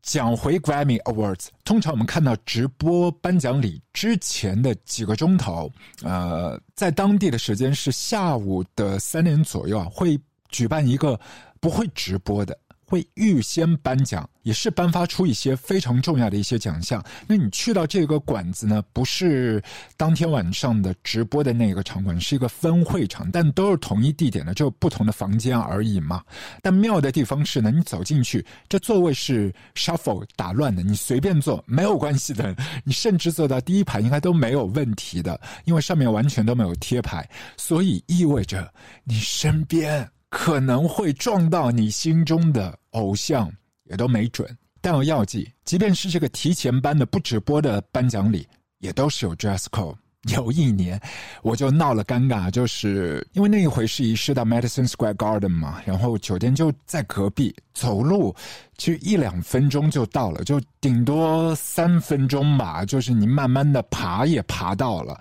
[0.00, 5.70] 讲回 Grammy Awards，通常我们看到直播颁奖礼之前的几个钟头，
[6.02, 11.20] 呃，在当地的时间是下午的三点左右啊，会举办一个
[11.60, 12.58] 不会直播的。
[12.88, 17.04] 会预先颁奖，也是颁发出一些非常重要的一些奖项。
[17.26, 19.62] 那你去到这个馆子呢，不是
[19.94, 26.24] 当天晚上的直播的那个场馆，是一个分会场，但都是同一地点的，就不同的房间而已嘛。
[26.62, 38.72] 但妙的地方是呢，你走进去，这座位是 shuffle 打乱的，你随便坐没有关系的，你甚至坐到第一排应该都没有问题的，因为上面完全都没有贴牌，所以意味着
[39.04, 40.08] 你身边。
[40.30, 43.50] 可能会撞到你心中的偶像，
[43.84, 44.48] 也都没准。
[44.80, 48.46] 但我要记，即便是这个提前班的不直播的颁奖礼，
[48.78, 49.96] 也都是有 dress code。
[50.34, 51.00] 有一年，
[51.42, 58.34] 我就闹了尴尬，就是因为那一回是移师到 Madison Square Garden 嘛，然后酒店就在隔壁，走路
[58.76, 65.18] 其实一两分钟就到了，就顶多三分钟吧，就是你慢慢的爬也爬到了。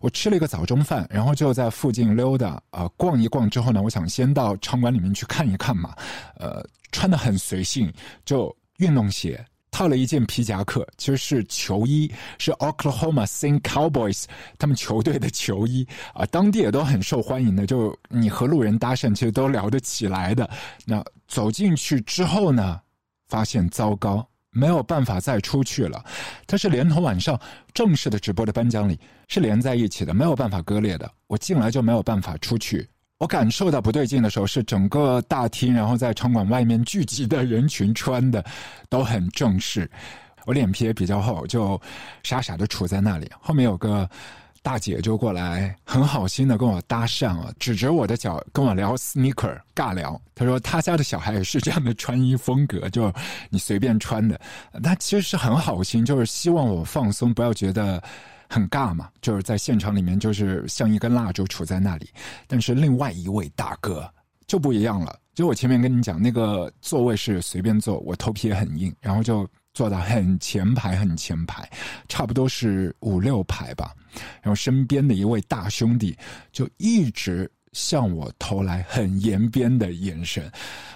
[0.00, 5.94] 我吃了一个早中饭，然后就在附近溜达，呃，逛一逛之后呢，我想先到场馆里面去看一看嘛，
[6.36, 7.92] 呃，穿的很随性，
[8.24, 14.24] 就运动鞋，套了一件皮夹克，其实是球衣，是 Oklahoma City Cowboys
[14.58, 20.48] 他们球队的球衣啊，当地也都很受欢迎的，就你和路人搭讪，其实都聊得起来的。
[20.86, 22.80] 那走进去之后呢，
[23.28, 24.26] 发现糟糕。
[24.50, 26.04] 没有办法再出去了，
[26.46, 27.38] 它是连同晚上
[27.72, 31.10] 正式的直播的颁奖礼是连在一起的，没有办法割裂的。
[31.26, 32.88] 我进来就没有办法出去。
[33.18, 38.44] 我感受到不对劲的时候，是整个大厅，然后在场馆外面聚集的人群穿的
[38.88, 39.90] 都很正式。
[40.46, 41.80] 我脸皮也比较厚，就
[42.22, 43.30] 傻傻的杵在那里。
[43.40, 44.08] 后面有个。
[44.62, 50.20] 大姐就过来，很好心的跟我搭讪啊，指着我的脚跟我聊 sneaker，尬聊。
[50.34, 53.10] 她说她家的小孩也是这样的穿衣风格，就
[53.48, 54.38] 你随便穿的。
[54.82, 58.02] 她其实是很好心，就是希望我放松，不要觉得
[58.48, 59.08] 很尬嘛。
[59.22, 62.10] 就是在现场里面，就是像一根蜡烛杵在那里。
[62.46, 64.06] 但是另外一位大哥
[64.46, 69.48] 就不一样了，就我前面跟你讲，那个座位是随便坐，我头皮也很硬，然后就。
[69.72, 71.68] 坐到很前排，很前排，
[72.08, 73.94] 差不多是五六排吧。
[74.42, 76.16] 然后身边的一位大兄弟
[76.50, 80.50] 就一直向我投来很延边的眼神，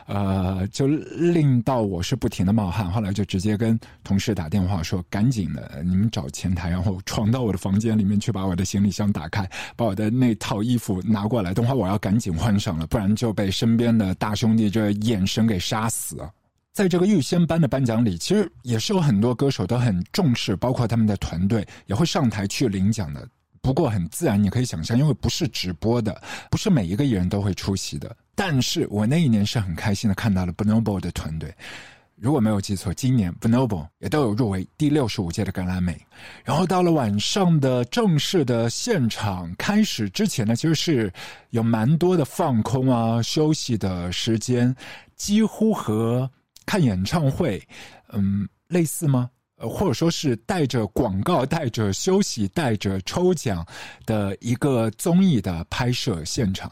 [0.06, 2.90] 呃，就令到我是不停的冒汗。
[2.90, 11.54] 后来就直接跟同事打电话说：“赶紧的，你们找前台，然后闯到我的房间里面去，把我的行李箱打开，把我的那套衣服拿过来。
[11.54, 16.28] 等会我要赶紧换上了，不然就被身边的大兄弟这眼神给杀死了。”
[16.74, 23.26] 在这个预先颁的颁奖礼，其实也是有很多歌手都很重视，包括他们的团队也会上台去领奖的。
[23.62, 28.14] 不过很自然，你可以想象，因为不是直播的，不是每一个艺人都会出席的。
[28.34, 31.54] 但是我那一年是很开心的看到了 Bonobo 的团队。
[32.16, 35.96] 如果没有记错，今年 Bonobo 也都有入围第六十五届的格莱美。
[36.42, 41.12] 然后到了晚上的正式的现场开始之前呢，其实是
[41.50, 44.74] 有蛮多的放空啊、休息的时间，
[45.14, 46.28] 几乎和。
[46.66, 47.62] 看演唱会，
[48.12, 49.30] 嗯，类似吗？
[49.56, 53.64] 呃，或者说是带着广告、带着休息、带着抽奖
[54.04, 56.70] 的一个综艺的拍摄现场，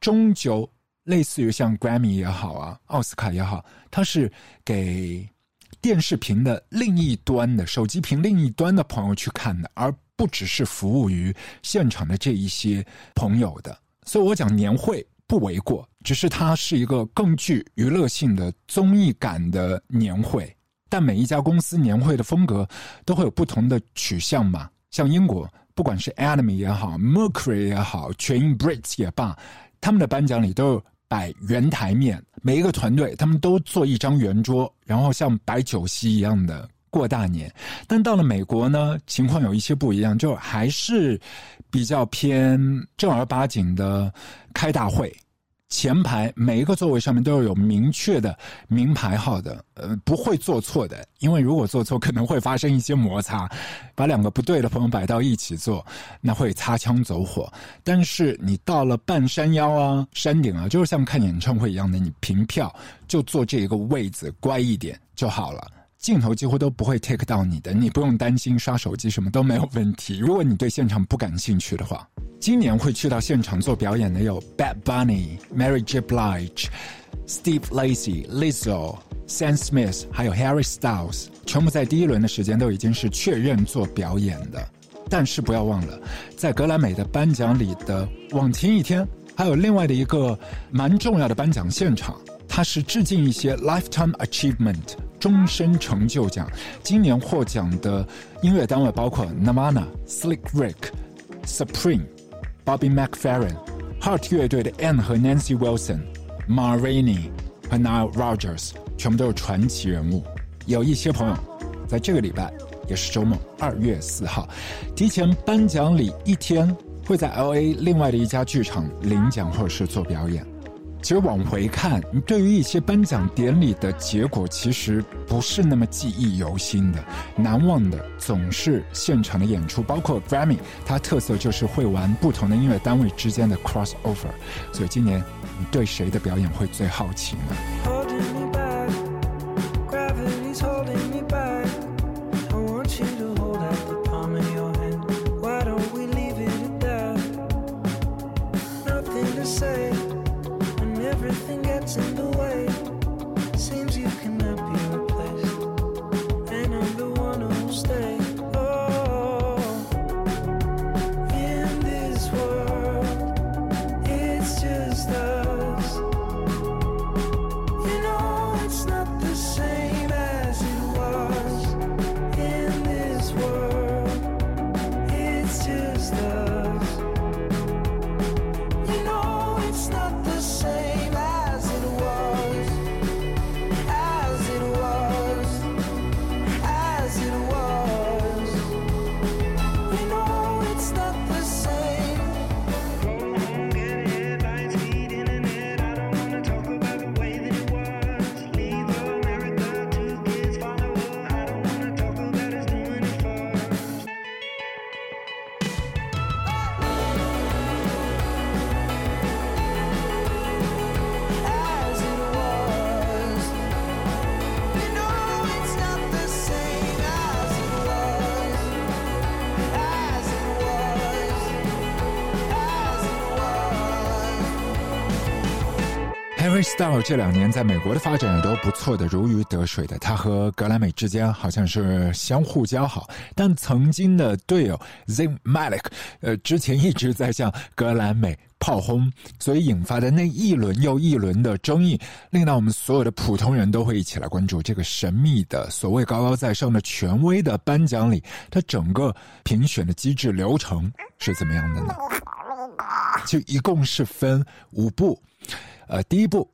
[0.00, 0.68] 终究
[1.02, 4.30] 类似于像 Grammy 也好啊，奥斯卡也好，它是
[4.64, 5.28] 给
[5.80, 13.76] 电视屏的另一端的手机屏另一端的朋友去看的，而不只是服务于现场的这一些朋友的。
[14.04, 15.04] 所以我讲年会。
[15.30, 20.52] 不为过，只是它是一个更具娱乐性的综艺感的年会。
[20.88, 22.68] 但每一家公司年会的风格
[23.04, 24.68] 都会有不同的取向嘛。
[24.90, 29.38] 像英国，不管是 Academy 也好，Mercury 也好，全英 Brits 也罢，
[29.80, 36.68] 他们的颁奖礼都摆圆台面，每一个团队他们都坐一张圆桌，然后像摆酒席一样的。
[36.92, 37.48] 过大年，
[37.86, 41.16] 但到了美国呢，情况有一些不一样，就还是
[41.70, 42.60] 比较偏
[42.96, 44.12] 正儿八经的
[44.52, 45.16] 开大会。
[45.70, 48.36] 前排每一个座位上面都要有明确的
[48.68, 53.48] 名牌号的，呃，不会做错的，因为如果做错，可能会发生一些摩擦。
[53.94, 55.84] 把两个不对的朋友摆到一起坐，
[56.20, 57.50] 那会擦枪走火。
[57.84, 62.74] 但是你到了半山腰啊、山顶啊，就是像看演唱会一样的，你凭票
[63.06, 65.66] 就坐这一个位子，乖一点就好了。
[66.00, 70.18] 镜头几乎都不会 take 到你的，你不用担心刷手机什么都没有问题。
[70.18, 72.08] 如果你对现场不感兴趣的话，
[72.40, 76.00] 今年会去到现场做表演的有 Bad Bunny、Mary J.
[76.00, 76.68] Blige、
[77.26, 78.96] Steve Lacy、Lizzo、
[79.28, 84.66] Sam Smith，还有 Harry Styles，全部在第一轮的时间都已经是确认做表演的。
[85.10, 86.00] 但是不要忘了，
[86.34, 90.38] 在格莱美的颁奖礼的往前一天，还有另外的一个
[90.70, 96.50] 蛮重要的颁奖现场，它是致敬一些 Lifetime Achievement 终身成就奖。
[96.82, 98.04] 今年获奖的
[98.42, 100.74] 音乐单位包括 Nirvana、Slick Rick、
[101.44, 102.06] Supreme、
[102.64, 103.54] Bobby McFerrin、
[104.00, 106.00] Heart 乐队的 Anne 和 Nancy Wilson、
[106.48, 107.28] Ma Rainey
[107.70, 110.24] 和 Nile Rogers，全部都是传奇人物。
[110.66, 111.36] 有一些朋友
[111.86, 112.52] 在这个礼拜。
[112.88, 114.48] 也是周末，二月四号，
[114.96, 120.44] 提前颁奖礼一天会在 L A 另外的一家剧场领奖或者是做表演。
[121.02, 127.02] 其实往回看，你对于一些颁奖典礼的结果，其实不是那么记忆犹新的，
[127.36, 134.30] 难忘的总是现场的演出，包括 Grammy，它特色就是会玩不同的音乐单位之间的 crossover。
[134.72, 135.22] 所以今年
[135.58, 137.99] 你对谁的表演会最好奇呢
[226.62, 229.98] Style 这两年在美国的发展也都不错的，如鱼得水的。
[229.98, 235.84] 他和格莱美之间好像是相互交好，但曾经的队友 Zay Malik，
[236.20, 242.00] 呃，之前一直在向格莱美炮轰，所以引发的那一轮又一轮的争议，
[242.30, 251.94] 令到我们所有的普通人都会一起来关注这个神秘的、所谓高高在上的权威的颁奖礼，它整个评选的机制流程是怎么样的呢？
[253.26, 255.20] 就一共是分五步。
[255.90, 256.48] 呃，第一步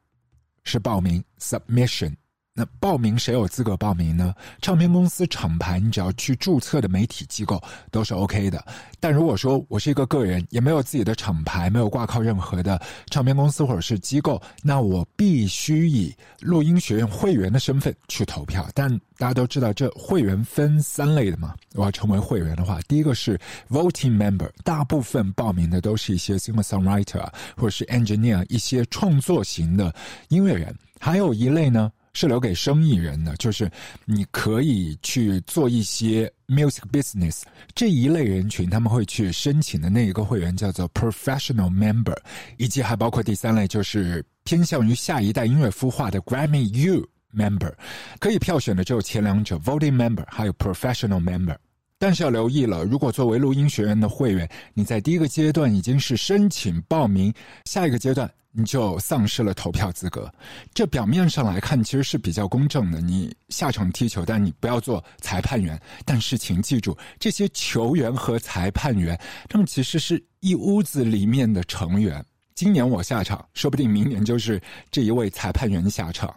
[0.65, 2.15] 是报名 submission。
[2.59, 4.35] 那报名谁有资格报名呢？
[4.63, 8.65] 唱片公司、厂牌，你只要去注册的媒体机构都是 OK 的。
[8.99, 12.81] 但如果说我是一个个人，也没有自己的厂牌，没有挂靠任何的
[13.11, 18.67] 唱片公司或者是机构，那我必须以录音学院会员的身份去投票。
[18.73, 21.55] 但大家都知道，这会员分三类的嘛。
[21.75, 23.39] 我要成为会员的话，第一个是
[23.69, 29.95] voting member，大部分报名的都是一些 singer songwriter 或者是 engineer，一些创作型的
[30.29, 30.75] 音乐人。
[30.99, 31.93] 还有一类呢。
[32.17, 33.71] 是留给生意人的，就是
[34.07, 37.43] 你可以去做一些 music business
[37.75, 42.17] 这一类人群，他们会去申请的那一个会员叫做 professional member，
[42.57, 47.75] 以及还包括第三类，就是偏向于下一代音乐孵化的 Grammy U member，
[48.19, 51.55] 可以票选的只有前两者 voting member，还有 professional member。
[51.99, 57.33] 但是要留意了，如果作为录音学院的会员，你在第一个阶段已经是申请报名，
[57.65, 58.31] 下一个阶段。
[58.59, 60.33] 你就丧失了投票资格。
[60.73, 65.79] 这表面上来看其实是比较公正的，你下场踢球，但你不要做裁判员。
[66.07, 69.15] 但是请记住，这些球员和裁判员，
[69.47, 72.25] 他们其实是一屋子里面的成员。
[72.55, 74.59] 今年我下场，说不定明年就是
[74.91, 76.35] 这一位裁判员下场。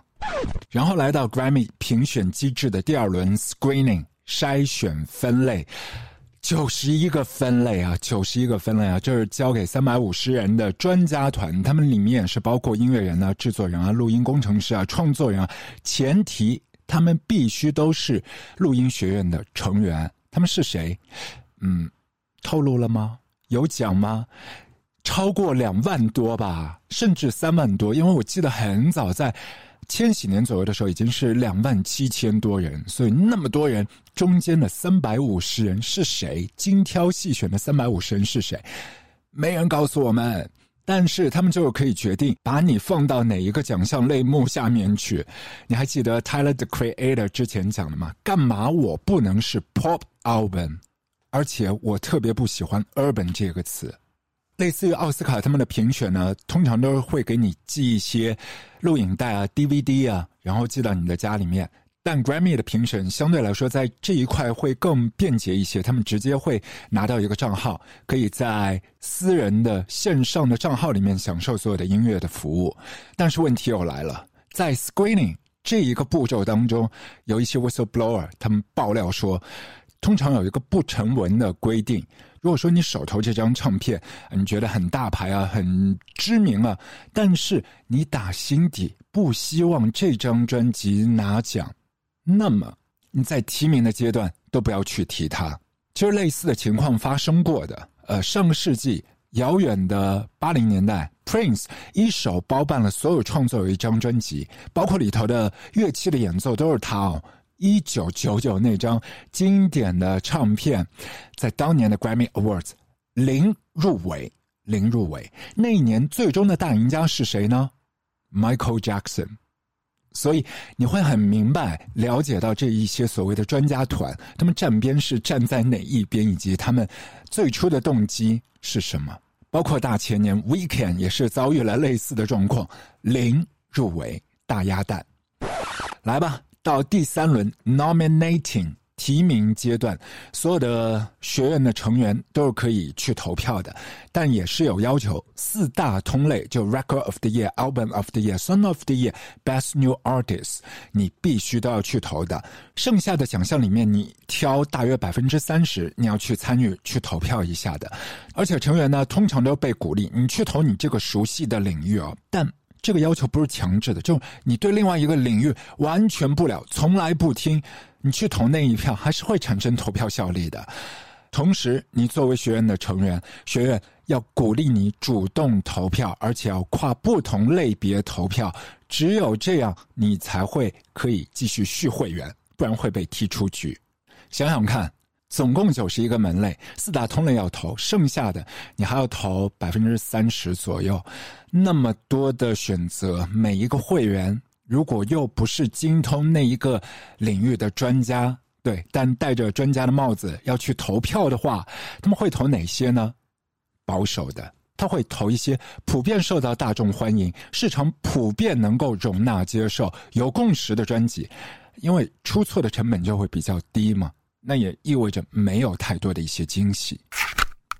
[0.70, 5.66] 然后来到 Grammy 评选机制的第二轮 Screening 筛选分类。
[6.42, 15.50] 九十一个分类啊，九十一个分类啊，这是交给三百五十人的专家团，他们里面也是包括音乐人啊、制作人啊、录音工程师啊、创作人啊，
[15.84, 18.24] 前提他们必须都是
[18.56, 20.10] 录音学院的成员。
[20.32, 20.98] 他们是谁？
[21.60, 21.90] 嗯，
[22.42, 23.20] 透露了吗？
[23.50, 24.26] 有奖吗？
[25.04, 29.34] 超过两万多吧，甚至三万多，因为我记得很早在
[29.88, 36.48] 千禧年左右的时候已经是两万七千多人，所以那么多人中间的三百五十人是谁？
[36.56, 38.62] 精挑细选的三百五十人是谁？
[39.32, 40.50] 没人告诉我们。
[40.86, 45.24] 但是他们就可以决定把你放到哪一个奖项类目下面去。
[45.68, 48.12] 你还记得 Tyler the Creator 之前讲的吗？
[48.24, 50.80] 干嘛我不能是 Pop Album？
[51.30, 53.94] 而且我特别不喜欢 Urban 这个词。
[54.60, 58.38] 类似于奥斯卡他们的评选呢，通常都会给你寄一些
[58.82, 61.68] 录影带啊、DVD 啊，然后寄到你的家里面。
[62.04, 72.76] 但 Grammy 的评审相对来说在这一块会更便捷一些，他们直接会拿到一个账号，可以在私人的线上的账号里面享受所有的音乐的服务。
[73.16, 76.90] 但是问题又来了，在 Screening 这一个步骤当中，
[77.26, 79.42] 有一些 Whistleblower 他们爆料说，
[80.02, 82.06] 通常有一个不成文的规定：
[82.42, 86.78] 如果说你手头这张唱片你觉得很大牌啊、很知名啊，
[87.12, 91.70] 但是你打心底不希望这张专辑拿奖。
[92.24, 92.72] 那么
[93.12, 95.60] 你在提名的阶段都不要去提它。
[95.96, 107.24] 其实类似的情况发生过的，呃，上个世纪遥远的八零年代，Prince 一手包办了所有创作有一张专辑，包括里头的乐器的演奏都是他哦。
[107.60, 109.00] 一九九九那张
[109.32, 110.86] 经典的唱片，
[111.36, 112.72] 在当年的 Grammy Awards
[113.14, 114.32] 零入围，
[114.64, 115.32] 零入围。
[115.56, 117.70] 那一年最终的大赢家是谁呢
[118.34, 119.28] ？Michael Jackson。
[120.14, 120.44] 所以
[120.76, 126.88] 你会很明白、了解到这一些所谓的专家团，他们站边是站在哪一边，以及他们
[127.30, 129.16] 最初的动机是什么。
[129.52, 132.68] 包括大前年 Weekend 也是遭遇了类似的状况，
[133.02, 135.06] 零入围大鸭蛋。
[136.02, 138.74] 来吧，到第三轮 Nominating。
[139.02, 139.98] 提名阶段，
[140.34, 143.74] 所有的学院的成员都是可以去投票的，
[144.12, 145.24] 但也是有要求。
[145.38, 149.14] 四大通类就 Record of the Year、Album of the Year、Song of the Year、
[149.46, 150.58] Best New Artist，
[150.92, 152.44] 你必须都要去投的。
[152.76, 157.90] 剩下的奖项里面，你挑大约百分之三十，你要去参与去投票一下的。
[158.34, 162.46] 而且成员呢，通常都被鼓励你去投你这个熟悉的领域哦，但。
[162.82, 167.62] 这个要求不是强制的，就你对另外一个领域完全不了，从来不听，
[168.02, 170.68] 你去投那一票还是会产生投票效力的。
[171.32, 178.54] 同时，你作为学院的成员，学院要鼓励你主动投票，而且要跨不同类别投票，
[178.88, 183.78] 只有这样你才会可以继续续会员，不然会被踢出局。
[184.32, 184.92] 想想看。
[185.30, 191.00] 总共九十一个门类，四大通类要投，剩下的你还要投百分之三十左右。
[191.52, 196.82] 那么多的选择，每一个会员如果又不是精通那一个
[197.20, 201.66] 领域的专家，对，但戴着专家的帽子要去投票的话，
[202.02, 203.14] 他们会投哪些呢？
[203.86, 211.30] 保守的，他会投一些普遍受到大众欢迎、市场普遍能够容纳接受、有共识的专辑，
[211.78, 214.12] 因为出错的成本就会比较低嘛。
[214.42, 217.00] 那也意味着没有太多的一些惊喜。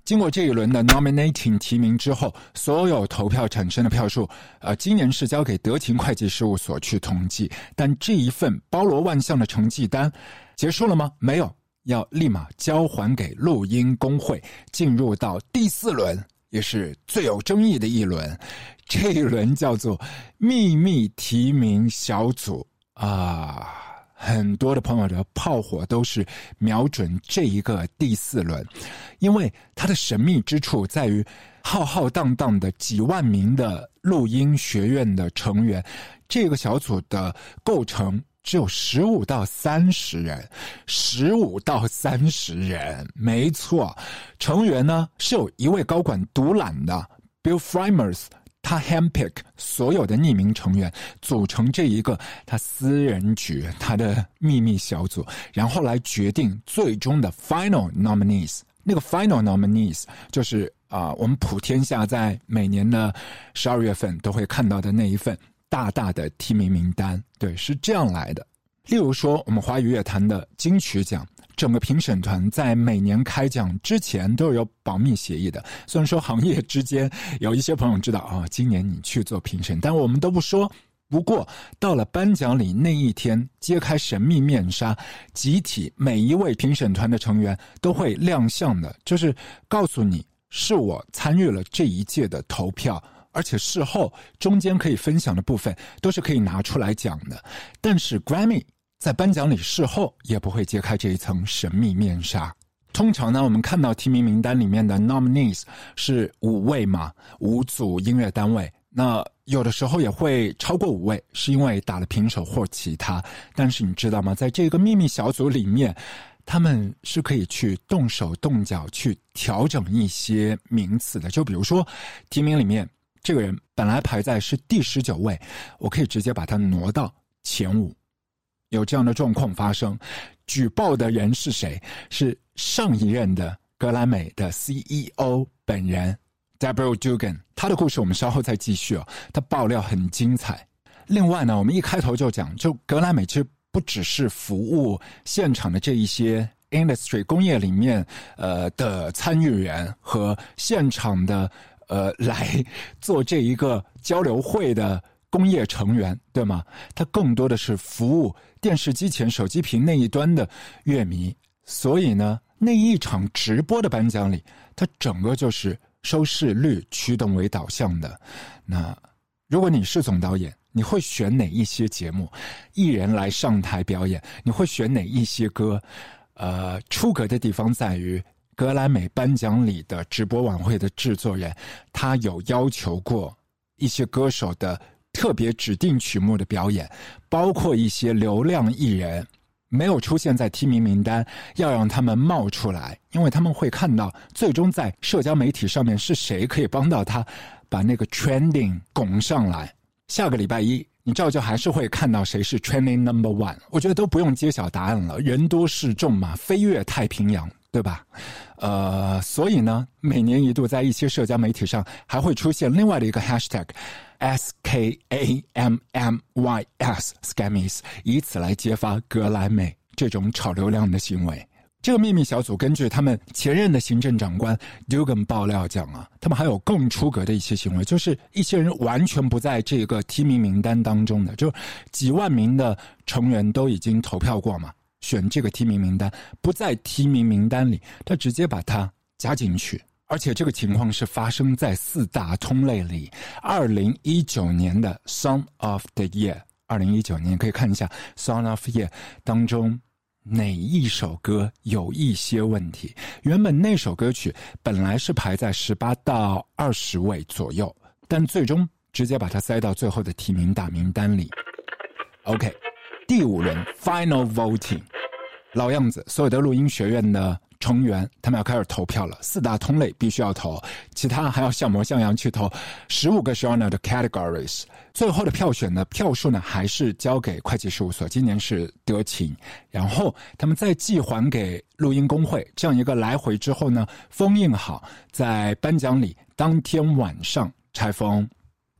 [0.04, 4.28] 经过这一轮的 nominating 提名之后，所有投票产生的票数，
[4.60, 7.48] 呃，今年是交给德勤会计事务所去统计。
[7.76, 10.10] 但这一份包罗万象的成绩单
[10.56, 11.12] 结束了吗？
[11.20, 11.54] 没有，
[11.84, 14.42] 要立马交还给录音工会，
[14.72, 18.36] 进入到第四轮，也是最有争议的一轮。
[18.86, 20.00] 这一轮叫做
[20.38, 23.89] 秘密提名小组啊。
[24.22, 26.24] 很多的朋友的炮火都是
[26.58, 28.62] 瞄准这一个第四轮，
[29.18, 31.24] 因为它的神秘之处在于
[31.62, 35.82] 浩浩荡荡的几万名的录音学院的成员，
[36.28, 40.46] 这个小组的构成只有十五到三十人，
[40.86, 43.96] 十五到三十人，没错，
[44.38, 47.08] 成员呢是有一位高管独揽的
[47.42, 48.24] ，Bill Frimers。
[48.62, 58.60] 他 handpick 所有的匿名成员组成这一个他私人局，他的秘密小组，然后来决定最终的 final nominees。
[58.82, 63.14] 那个 final nominees 就是啊，我们普天下在每年的
[63.54, 65.36] 十二月份都会看到的那一份
[65.68, 67.22] 大大的提名名单。
[67.38, 68.46] 对，是这样来的。
[68.86, 71.26] 例如说，我们华语乐坛的金曲奖。
[71.60, 75.62] 整个评审团在每年开奖之前都是有保密协议的。
[75.86, 80.72] 虽然说行业之间有一些朋友知道啊，今年你去做评审，但我们都不说。
[81.10, 81.46] 不过
[81.78, 84.96] 到了颁奖礼那一天，揭开神秘面纱，
[85.34, 89.36] 集体每一位评审团的成员都会亮相的，就是
[89.68, 93.02] 告诉你是我参与了这一届的投票，
[93.32, 97.44] 而且事后中间可以分享的部分都是可以拿出来讲的。
[97.82, 98.62] 但是 Grammy。
[99.00, 102.54] 在颁奖礼事后也不会揭开这一层神秘面纱。
[102.92, 105.62] 通常呢，我们看到提名名单里面的 nominees
[105.96, 113.24] 是五位嘛，五组音乐单位，那有的时候也会超过五位，是因为打了平手或其他。
[113.54, 114.34] 但是你知道吗？
[114.34, 115.96] 在这个秘密小组里面，
[116.44, 121.30] 他们是可以去动手动脚去调整一些名次的。
[121.30, 121.86] 就比如说，
[122.28, 122.86] 提名里面
[123.22, 125.40] 这个人本来排在是第十九位，
[125.78, 127.10] 我可以直接把他挪到
[127.44, 127.94] 前五。
[128.70, 129.98] 有这样的状况发生，
[130.46, 131.80] 举报的人是谁？
[132.08, 136.16] 是上一任的格莱美的 CEO 本人。
[136.58, 139.06] Deborah Dugan，他的故事我们稍后再继续哦。
[139.32, 140.66] 他爆料很精彩。
[141.06, 148.06] 另外呢，我们一开头就讲，就格莱美其实不只是服务现场的这一些 industry 工业里面
[148.36, 151.50] 呃的参与人和现场的
[151.88, 152.62] 呃来
[153.00, 156.62] 做这一个交流会的工业成员，对吗？
[156.94, 160.46] 他更多的是服务电视机前、手机屏那一端的
[160.84, 161.34] 乐迷。
[161.64, 164.44] 所以呢，那一场直播的颁奖礼，
[164.76, 165.78] 它整个就是。
[166.02, 168.18] 收视率驱动为导向的，
[168.64, 168.96] 那
[169.48, 172.26] 如果你是总导演，你会选哪一些节目？
[172.72, 175.78] 艺人来上台表演，你会选哪一些歌？
[176.32, 178.18] 呃，出格的地方在于，
[178.56, 181.54] 格莱美颁奖礼的直播晚会的制作人，
[181.92, 183.36] 他有要求过
[183.76, 184.80] 一些歌手的
[185.20, 186.90] 特别指定曲目的表演，
[187.28, 189.26] 包括一些流量艺人。
[189.68, 191.24] 没有出现在提名名单，
[191.56, 197.22] 要让他们冒出来，因为他们会看到最终在社交媒体上面是谁可以帮到他，
[197.68, 199.70] 把那个 trending 拱上来。
[200.08, 203.58] 下个礼拜一，你照旧还是会看到谁是 trending number one。
[203.68, 208.02] 我觉得都不用揭晓答案了，人多势众嘛，飞越太平洋，对吧？
[208.56, 213.66] 呃，所以呢，每年一度在一些社交媒体上还会出现另外的一个 hashtag。
[214.20, 221.46] S K A M M Y S Scammies，以此来揭发格莱美这种炒流量的行为。
[221.82, 224.54] 这个秘密小组根据他们前任的行政长官
[224.86, 231.50] Dugan 爆料讲啊，他们还有更出格的一些行为，就是一些人完全不在这个提名名单当中的，就
[231.90, 236.12] 几万名的成员都已经投票过嘛，选这个提名名单
[236.42, 239.82] 不在提名名单里，他直接把它加进去。
[240.10, 243.08] 而且这个情况是发生在四大通类里，
[243.42, 246.36] 二零一九年的 Song of the Year，
[246.66, 248.90] 二零一九年可以看一下 Song of the Year
[249.22, 249.80] 当中
[250.24, 252.92] 哪一首歌有一些问题。
[253.22, 254.34] 原本那首歌曲
[254.64, 257.72] 本来是排在十八到二十位左右，
[258.08, 261.30] 但最终直接把它塞到最后的提名大名单里。
[262.24, 262.52] OK，
[263.06, 264.82] 第五轮 Final Voting，
[265.52, 267.40] 老样子，所有的录音学院的。
[267.60, 270.60] 成员他们要开始投票了，四大通类必须要投，
[270.94, 272.50] 其他还要像模像样去投
[272.88, 274.64] 十五个 genre 的 categories。
[274.92, 279.36] 最后的票选呢，票数呢还是交给会计事务所，今年是德勤，
[279.70, 284.82] 然后他们再寄还给录音工会，这样一个来回之后呢，封印好，
[285.12, 288.28] 在颁奖礼当天晚上拆封。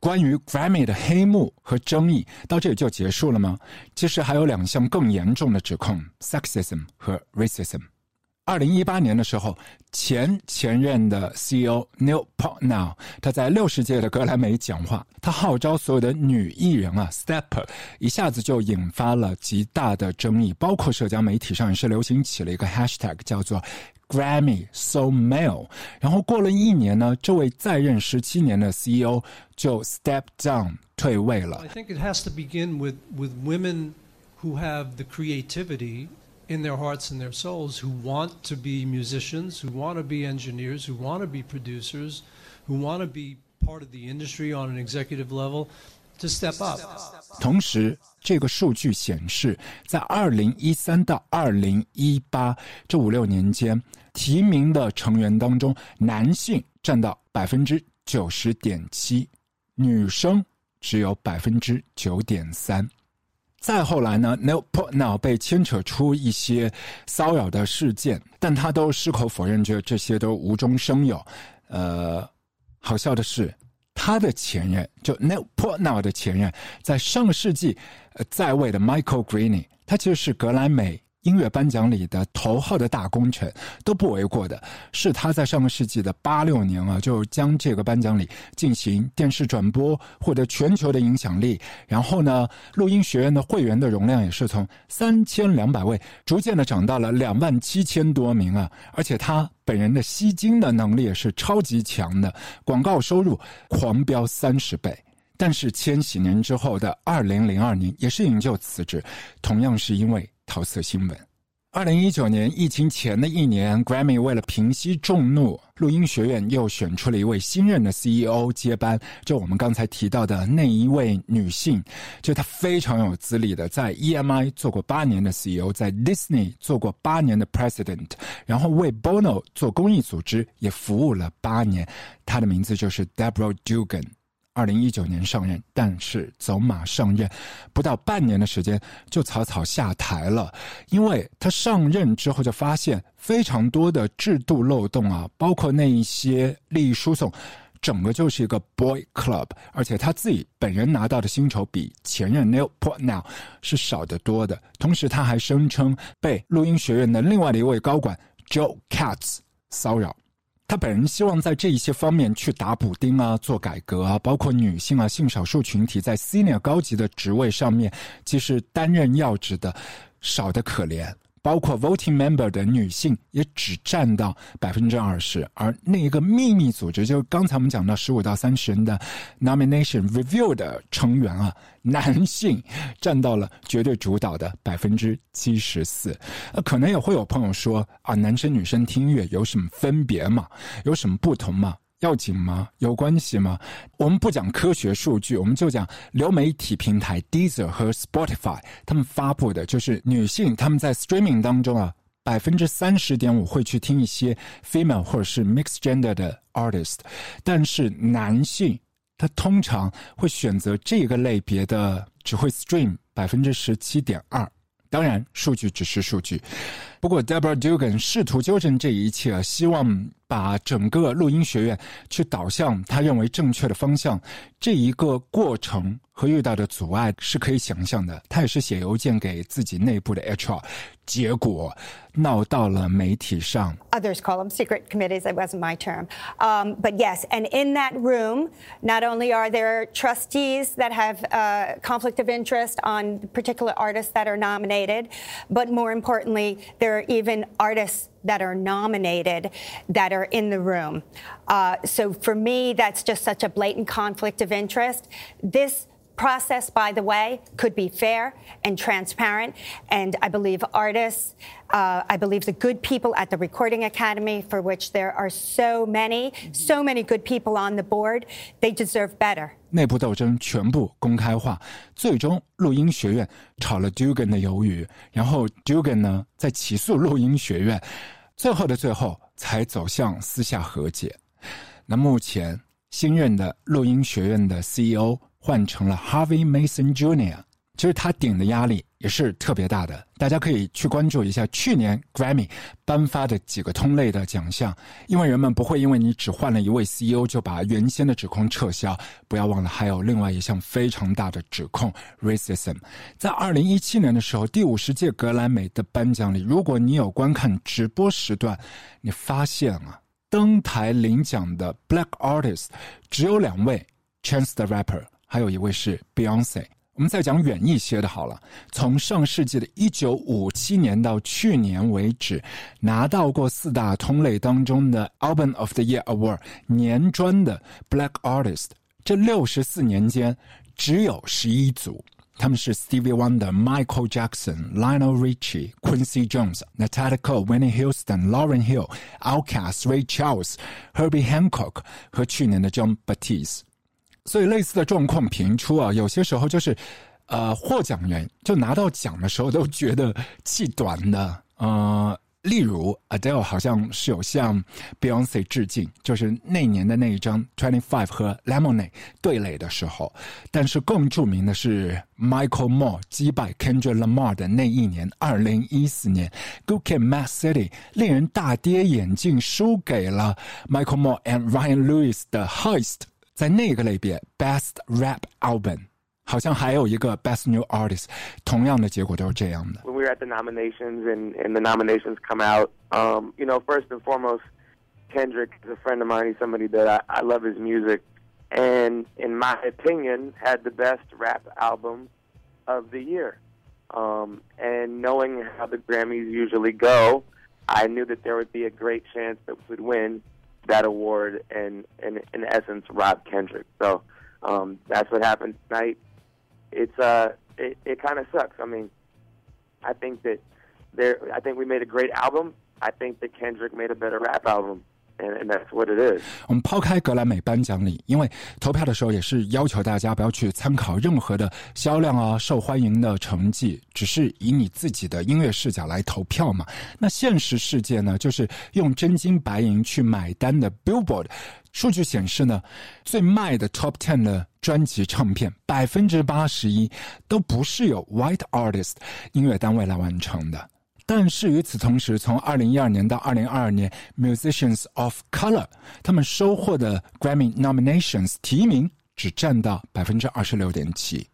[0.01, 3.59] 关于 Grammy 的黑幕和争议到这里就结束了吗？
[3.95, 7.83] 其实还有两项更严重的指控：sexism 和 racism。
[8.48, 9.58] 二零一八年的时候，
[9.92, 17.68] 前前任的 CEO Neil Portnow，他在六十届的格莱美讲话，他号召所有的女艺人啊，stepper，
[17.98, 23.60] 一下子就引发了极大的争议，包括社交媒体上也是流行起了一个 hashtag，叫做
[24.08, 25.68] Grammy So Male。
[26.00, 29.24] 然后过了一年呢，这位在任十七年的 CEO
[29.56, 31.66] 就 step down 退位了。
[31.66, 33.94] I think it has to begin with with women
[34.44, 36.10] who have the creativity.
[36.50, 40.26] in their hearts and their souls who want to be musicians, who want to be
[40.26, 42.22] engineers, who want to be producers,
[42.68, 45.68] who want to be part of the industry on an executive level
[46.20, 46.80] to step up.
[47.42, 49.58] 同时，这个数据显示，
[49.88, 52.56] 在二零一三到二零一八
[52.88, 53.82] 这五六年间，
[54.14, 59.28] 提名的成员当中，男性占到百分之九十点七，
[59.74, 60.46] 女生
[60.80, 62.88] 只有百分之九点三。
[63.61, 66.73] 再后来呢，Neil Portnow 被牵扯出一些
[67.07, 71.23] 骚扰的事件，但他都矢口否认，觉得这些都无中生有。
[71.69, 72.27] 呃，
[72.79, 73.55] 好笑的是，
[73.95, 76.51] 他的前任就 Neil Portnow 的前任，
[76.83, 77.77] 在上个世纪
[78.31, 81.01] 在位的 Michael Greeny，他其实是格莱美。
[81.23, 83.53] 音乐颁奖礼的头号的大功臣
[83.85, 84.63] 都不为过的，
[84.93, 91.61] 是他在上个世纪的八六年啊，就将这个颁奖礼进行电视转播，获得全球的影响力。
[91.87, 98.71] 然后呢，录音学院的会员的容量也是从三千两百位逐渐的涨到了两万七千多名啊！
[98.93, 104.97] 而且他本人的吸金的能力也是超级强的，广告收入狂飙三十倍。
[105.37, 109.03] 但是千禧年之后的二零零二年，也是引咎辞职，
[109.43, 110.27] 同样是因为。
[110.51, 111.17] 桃色新闻，
[111.71, 121.81] 二零一九年疫情前的一年，Grammy 为了平息众怒，录音学院又选出了一位新任的 CEO 接班，就我们刚才提到的那一位女性，
[122.21, 128.11] 就她非常有资历的，在 EMI 做过八年的 CEO，在 Disney 做过八年的 President，
[128.45, 131.89] 然后为 Bono 做公益组织也服务了八年，
[132.27, 134.03] 她的名字就是 Deborah Dugan。
[134.53, 137.29] 二零一九年上任，但是走马上任，
[137.73, 138.79] 不到半年的时间
[139.09, 140.53] 就草草下台了。
[140.89, 147.33] 因为他上任之后就发现非常多的制度漏洞啊，包括那一些利益输送，
[147.81, 149.47] 整个就是一个 boy club。
[149.73, 153.25] 而且他自己本人拿到的薪酬比前任 Neil Portnow
[153.63, 154.61] 是少得多的。
[154.79, 159.39] 同时，他还声称被录音学院的另外的一位高管 Joe Katz
[159.71, 160.15] 骚扰。
[160.71, 167.93] 他本人希望在这一些方面去打补丁啊，做改革啊，包括女性啊、性少数群体在 senior 高级的职位上面，
[168.25, 169.75] 其实担任要职的
[170.21, 171.13] 少得可怜。
[171.43, 178.99] 包括 voting member 的女性也只占到百分之二十，而那一个秘密组织，就是刚才我们讲到十五到三十人的
[179.41, 182.63] nomination review 的成员啊，男性
[183.01, 186.19] 占到了绝对主导的百分之七十四。
[186.65, 190.47] 可能也会有朋友说啊，男生女生听音乐有什么分别吗？
[190.85, 191.75] 有什么不同吗？
[192.01, 192.69] 要紧吗？
[192.79, 193.59] 有关系吗？
[193.99, 201.93] 我们不讲科学数据，我们就讲流媒体平台 Deezer 和 Spotify 他们发布的，就是女性他们在 streaming 当中啊，
[202.23, 206.97] 百分之三十点五会去听一些 female 或者是 mixed gender 的 artist，
[207.45, 208.79] 但是男性
[209.19, 214.51] 他通常会选择这个类别的，只会 stream 百分之十七点二。
[214.91, 216.43] 当然，数据只是数据。
[216.99, 221.79] 不过，Deborah Dugan 试图纠正这一切，希望把整个录音学院
[222.11, 224.21] 去导向他认为正确的方向。
[224.59, 228.22] 这一个过程和遇到的阻碍是可以想象的。
[228.30, 230.62] 他也是写邮件给自己内部的 HR，
[231.06, 231.76] 结果
[232.14, 233.76] 闹到了媒体上。
[233.92, 235.22] Others call them secret committees.
[235.22, 236.08] It wasn't my term.
[236.40, 238.50] Um, but yes, and in that room,
[238.82, 244.28] not only are there trustees that have uh, conflict of interest on particular artists that
[244.28, 245.10] are nominated,
[245.50, 249.52] but more importantly, there are even artists that are nominated
[249.88, 251.04] that are in the room.
[251.48, 255.08] Uh, so for me, that's just such a blatant conflict of interest.
[255.44, 255.88] This
[256.20, 258.34] process, by the way, could be fair
[258.64, 259.54] and transparent.
[259.90, 261.36] And I believe artists,
[261.74, 265.86] uh, I believe the good people at the Recording Academy, for which there are so
[265.86, 268.26] many, so many good people on the board,
[268.62, 269.52] they deserve better.
[269.72, 271.60] 内部斗争全部公开化，
[271.94, 273.28] 最终录音学院
[273.58, 277.84] 炒了 Dugan 的鱿鱼，然后 Dugan 呢在起诉录音学院，
[278.38, 281.14] 最后的最后才走向私下和解。
[281.88, 287.43] 那目前新任的录音学院的 CEO 换成了 Harvey Mason Jr.，
[287.77, 290.07] 其实他顶的压力也是特别大的。
[290.19, 292.47] 大家可以去关注一下去年 Grammy
[292.85, 294.77] 颁发的几个通类的奖项，
[295.07, 298.95] 因为人们不会因为你只换了一位 CEO 就把原先的指控撤销。
[299.29, 302.77] 不要忘了，还有另外一项非常大的指控 racism。
[303.17, 308.59] 在二零一七年的时候，第五十届格莱美的颁奖礼，如果你有观看直播时段，
[309.01, 312.67] 你发现啊，登台领奖的 Black artist
[313.09, 313.87] 只有两位
[314.23, 315.03] ，Chance the Rapper。
[315.33, 316.65] 还有一位是 Beyonce。
[316.95, 318.39] 我们再讲远一些的，好了。
[318.73, 322.43] 从上世纪的一九五七年到去年为止，
[322.81, 328.71] 拿到过四大通类当中的 Album of the Year Award 年专的 Black Artist，
[329.05, 330.37] 这六十四年间
[330.75, 332.05] 只有十一组。
[332.37, 340.55] 他们是 Stevie Wonder、Michael Jackson、Lionel Richie、Quincy Jones、Natalia Cole、Winnie Houston、Lauren Hill、Outkast、Ray Charles、
[340.95, 343.61] Herbie Hancock 和去年的 John Batiste。
[344.31, 346.77] 所以类似的状况频出啊，有些时候就是，
[347.27, 350.15] 呃，获奖人就拿到奖的时候都觉得
[350.45, 354.63] 气短的，呃，例如 Adele 好像是有向
[355.01, 360.15] Beyonce 致敬，就是那年的那一张 Twenty Five 和 Lemonade 对垒的时候，
[360.53, 366.31] 但是更著名的是 Michael Moore 击败 Kendrick Lamar 的那一年，二零一四年
[366.67, 370.37] Good Kid, Mad City 令人大跌眼镜，输给了
[370.69, 373.01] Michael Moore and Ryan Lewis 的 Heist。
[373.40, 375.88] 在那个类别，Best Rap Album，
[376.26, 378.06] 好像还有一个 Best New Artist，
[378.44, 379.82] 同样的结果都是这样的。
[379.82, 383.60] When we were at the nominations and, and the nominations come out, um, you know,
[383.66, 384.44] first and foremost,
[385.14, 386.28] Kendrick is a friend of mine.
[386.28, 388.02] He's somebody that I, I love his music,
[388.52, 392.10] and in my opinion, had the best rap album
[392.68, 393.38] of the year.
[393.94, 397.24] Um, and knowing how the Grammys usually go,
[397.70, 400.22] I knew that there would be a great chance that we would win
[400.67, 403.67] that award and, and in essence Rob Kendrick.
[403.81, 404.03] So
[404.43, 405.99] um, that's what happened tonight.
[406.73, 408.57] It's uh it, it kind of sucks.
[408.61, 408.91] I mean,
[409.83, 410.41] I think that
[410.95, 412.55] there, I think we made a great album.
[412.83, 414.85] I think that Kendrick made a better rap album.
[415.21, 416.23] And, that's what it is.
[416.47, 426.65] 我们抛开格莱美颁奖礼，因为投票的时候也是要求大家不要去参考任何的销量啊、受欢迎的成绩，只是以你自己的音乐视角来投票嘛。
[426.99, 431.27] 那现实世界呢，就是用真金白银去买单的 Billboard。
[431.73, 432.63] 数据显示呢，
[433.05, 436.91] 最卖的 Top Ten 的专辑唱片，百分之八十一
[437.29, 438.95] 都不是由 White Artist
[439.33, 440.69] 音乐单位来完成的。
[441.13, 445.67] 但是与此同时，从二零一二年到二零二二年，Musicians of Color
[446.05, 451.27] 他们收获的 Grammy nominations 提名只占到百分之二十六点七。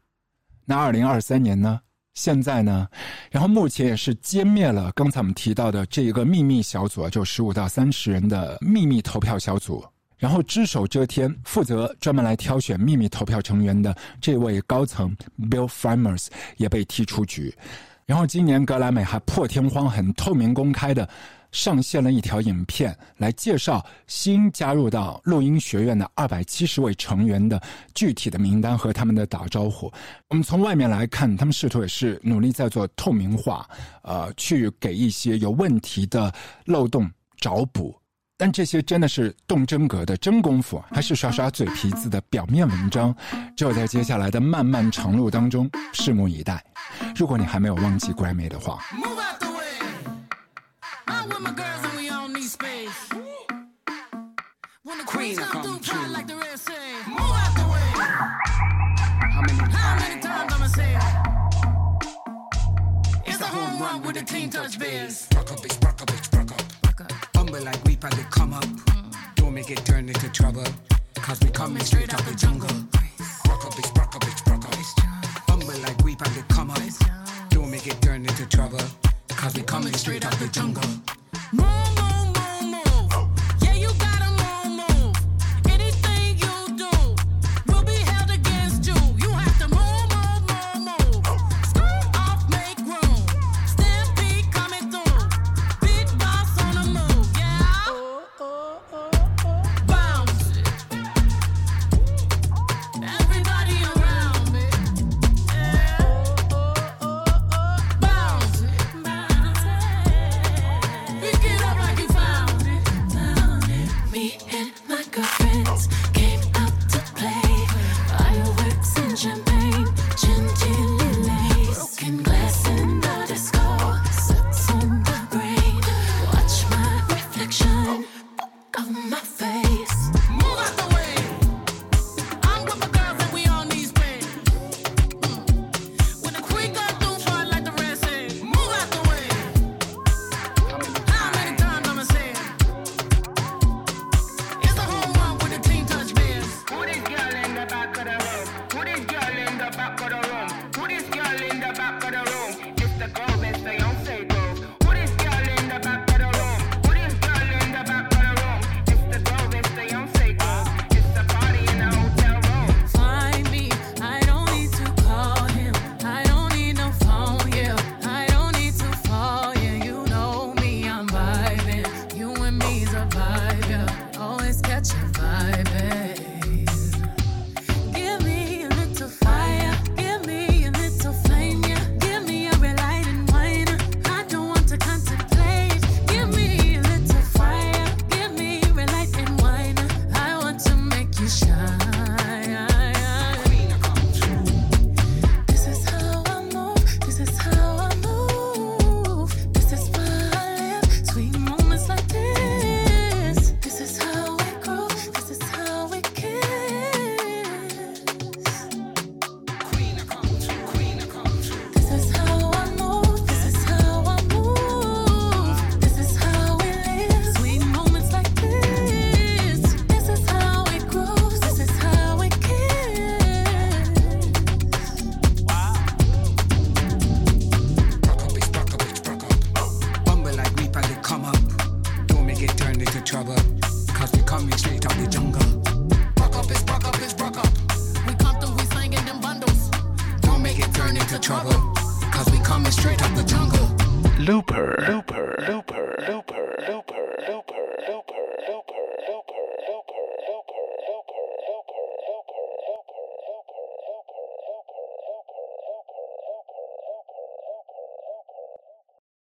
[0.64, 1.78] 那二零二三年呢？
[2.14, 2.88] 现在呢？
[3.30, 9.84] 然后目前也是歼灭了刚才我们提到的这一个秘密小组，就十五到三十人的秘密投票小组。
[10.16, 17.54] 然后只手遮天，负责专门来挑选秘密投票成员的这位高层 Bill Framers 也被踢出局。
[18.06, 21.08] 然后今年格莱美还破天荒、很透明、公开的
[21.50, 27.60] 上线了一条影片，来介绍新加入到录音学院的二百七十位成员的
[27.94, 29.92] 具体的名单和他们的打招呼。
[30.28, 33.68] 我们从外面来看，他们试图也是努力在做透明化，
[34.02, 36.32] 呃，去给一些有问题的
[36.64, 37.92] 漏洞找补。
[38.38, 43.14] 但这些真的是动真格的真功夫，还是耍耍嘴皮子的表面文章？
[43.56, 46.62] 只有在接下来的漫漫长路当中，拭目以待。
[47.16, 48.78] 如果你还没有忘记 Grammy 的话。
[67.56, 68.66] Humble like we probably come up.
[69.36, 70.64] Don't make it turn into trouble.
[71.14, 72.68] Cause we coming straight out the jungle.
[73.48, 74.74] Rock up, bitch, rock up, bitch, rock up.
[75.48, 76.78] Humble like we probably come up.
[77.48, 78.84] Don't make it turn into trouble.
[79.28, 80.82] Cause we coming straight out the jungle.
[149.70, 150.45] The back of the room?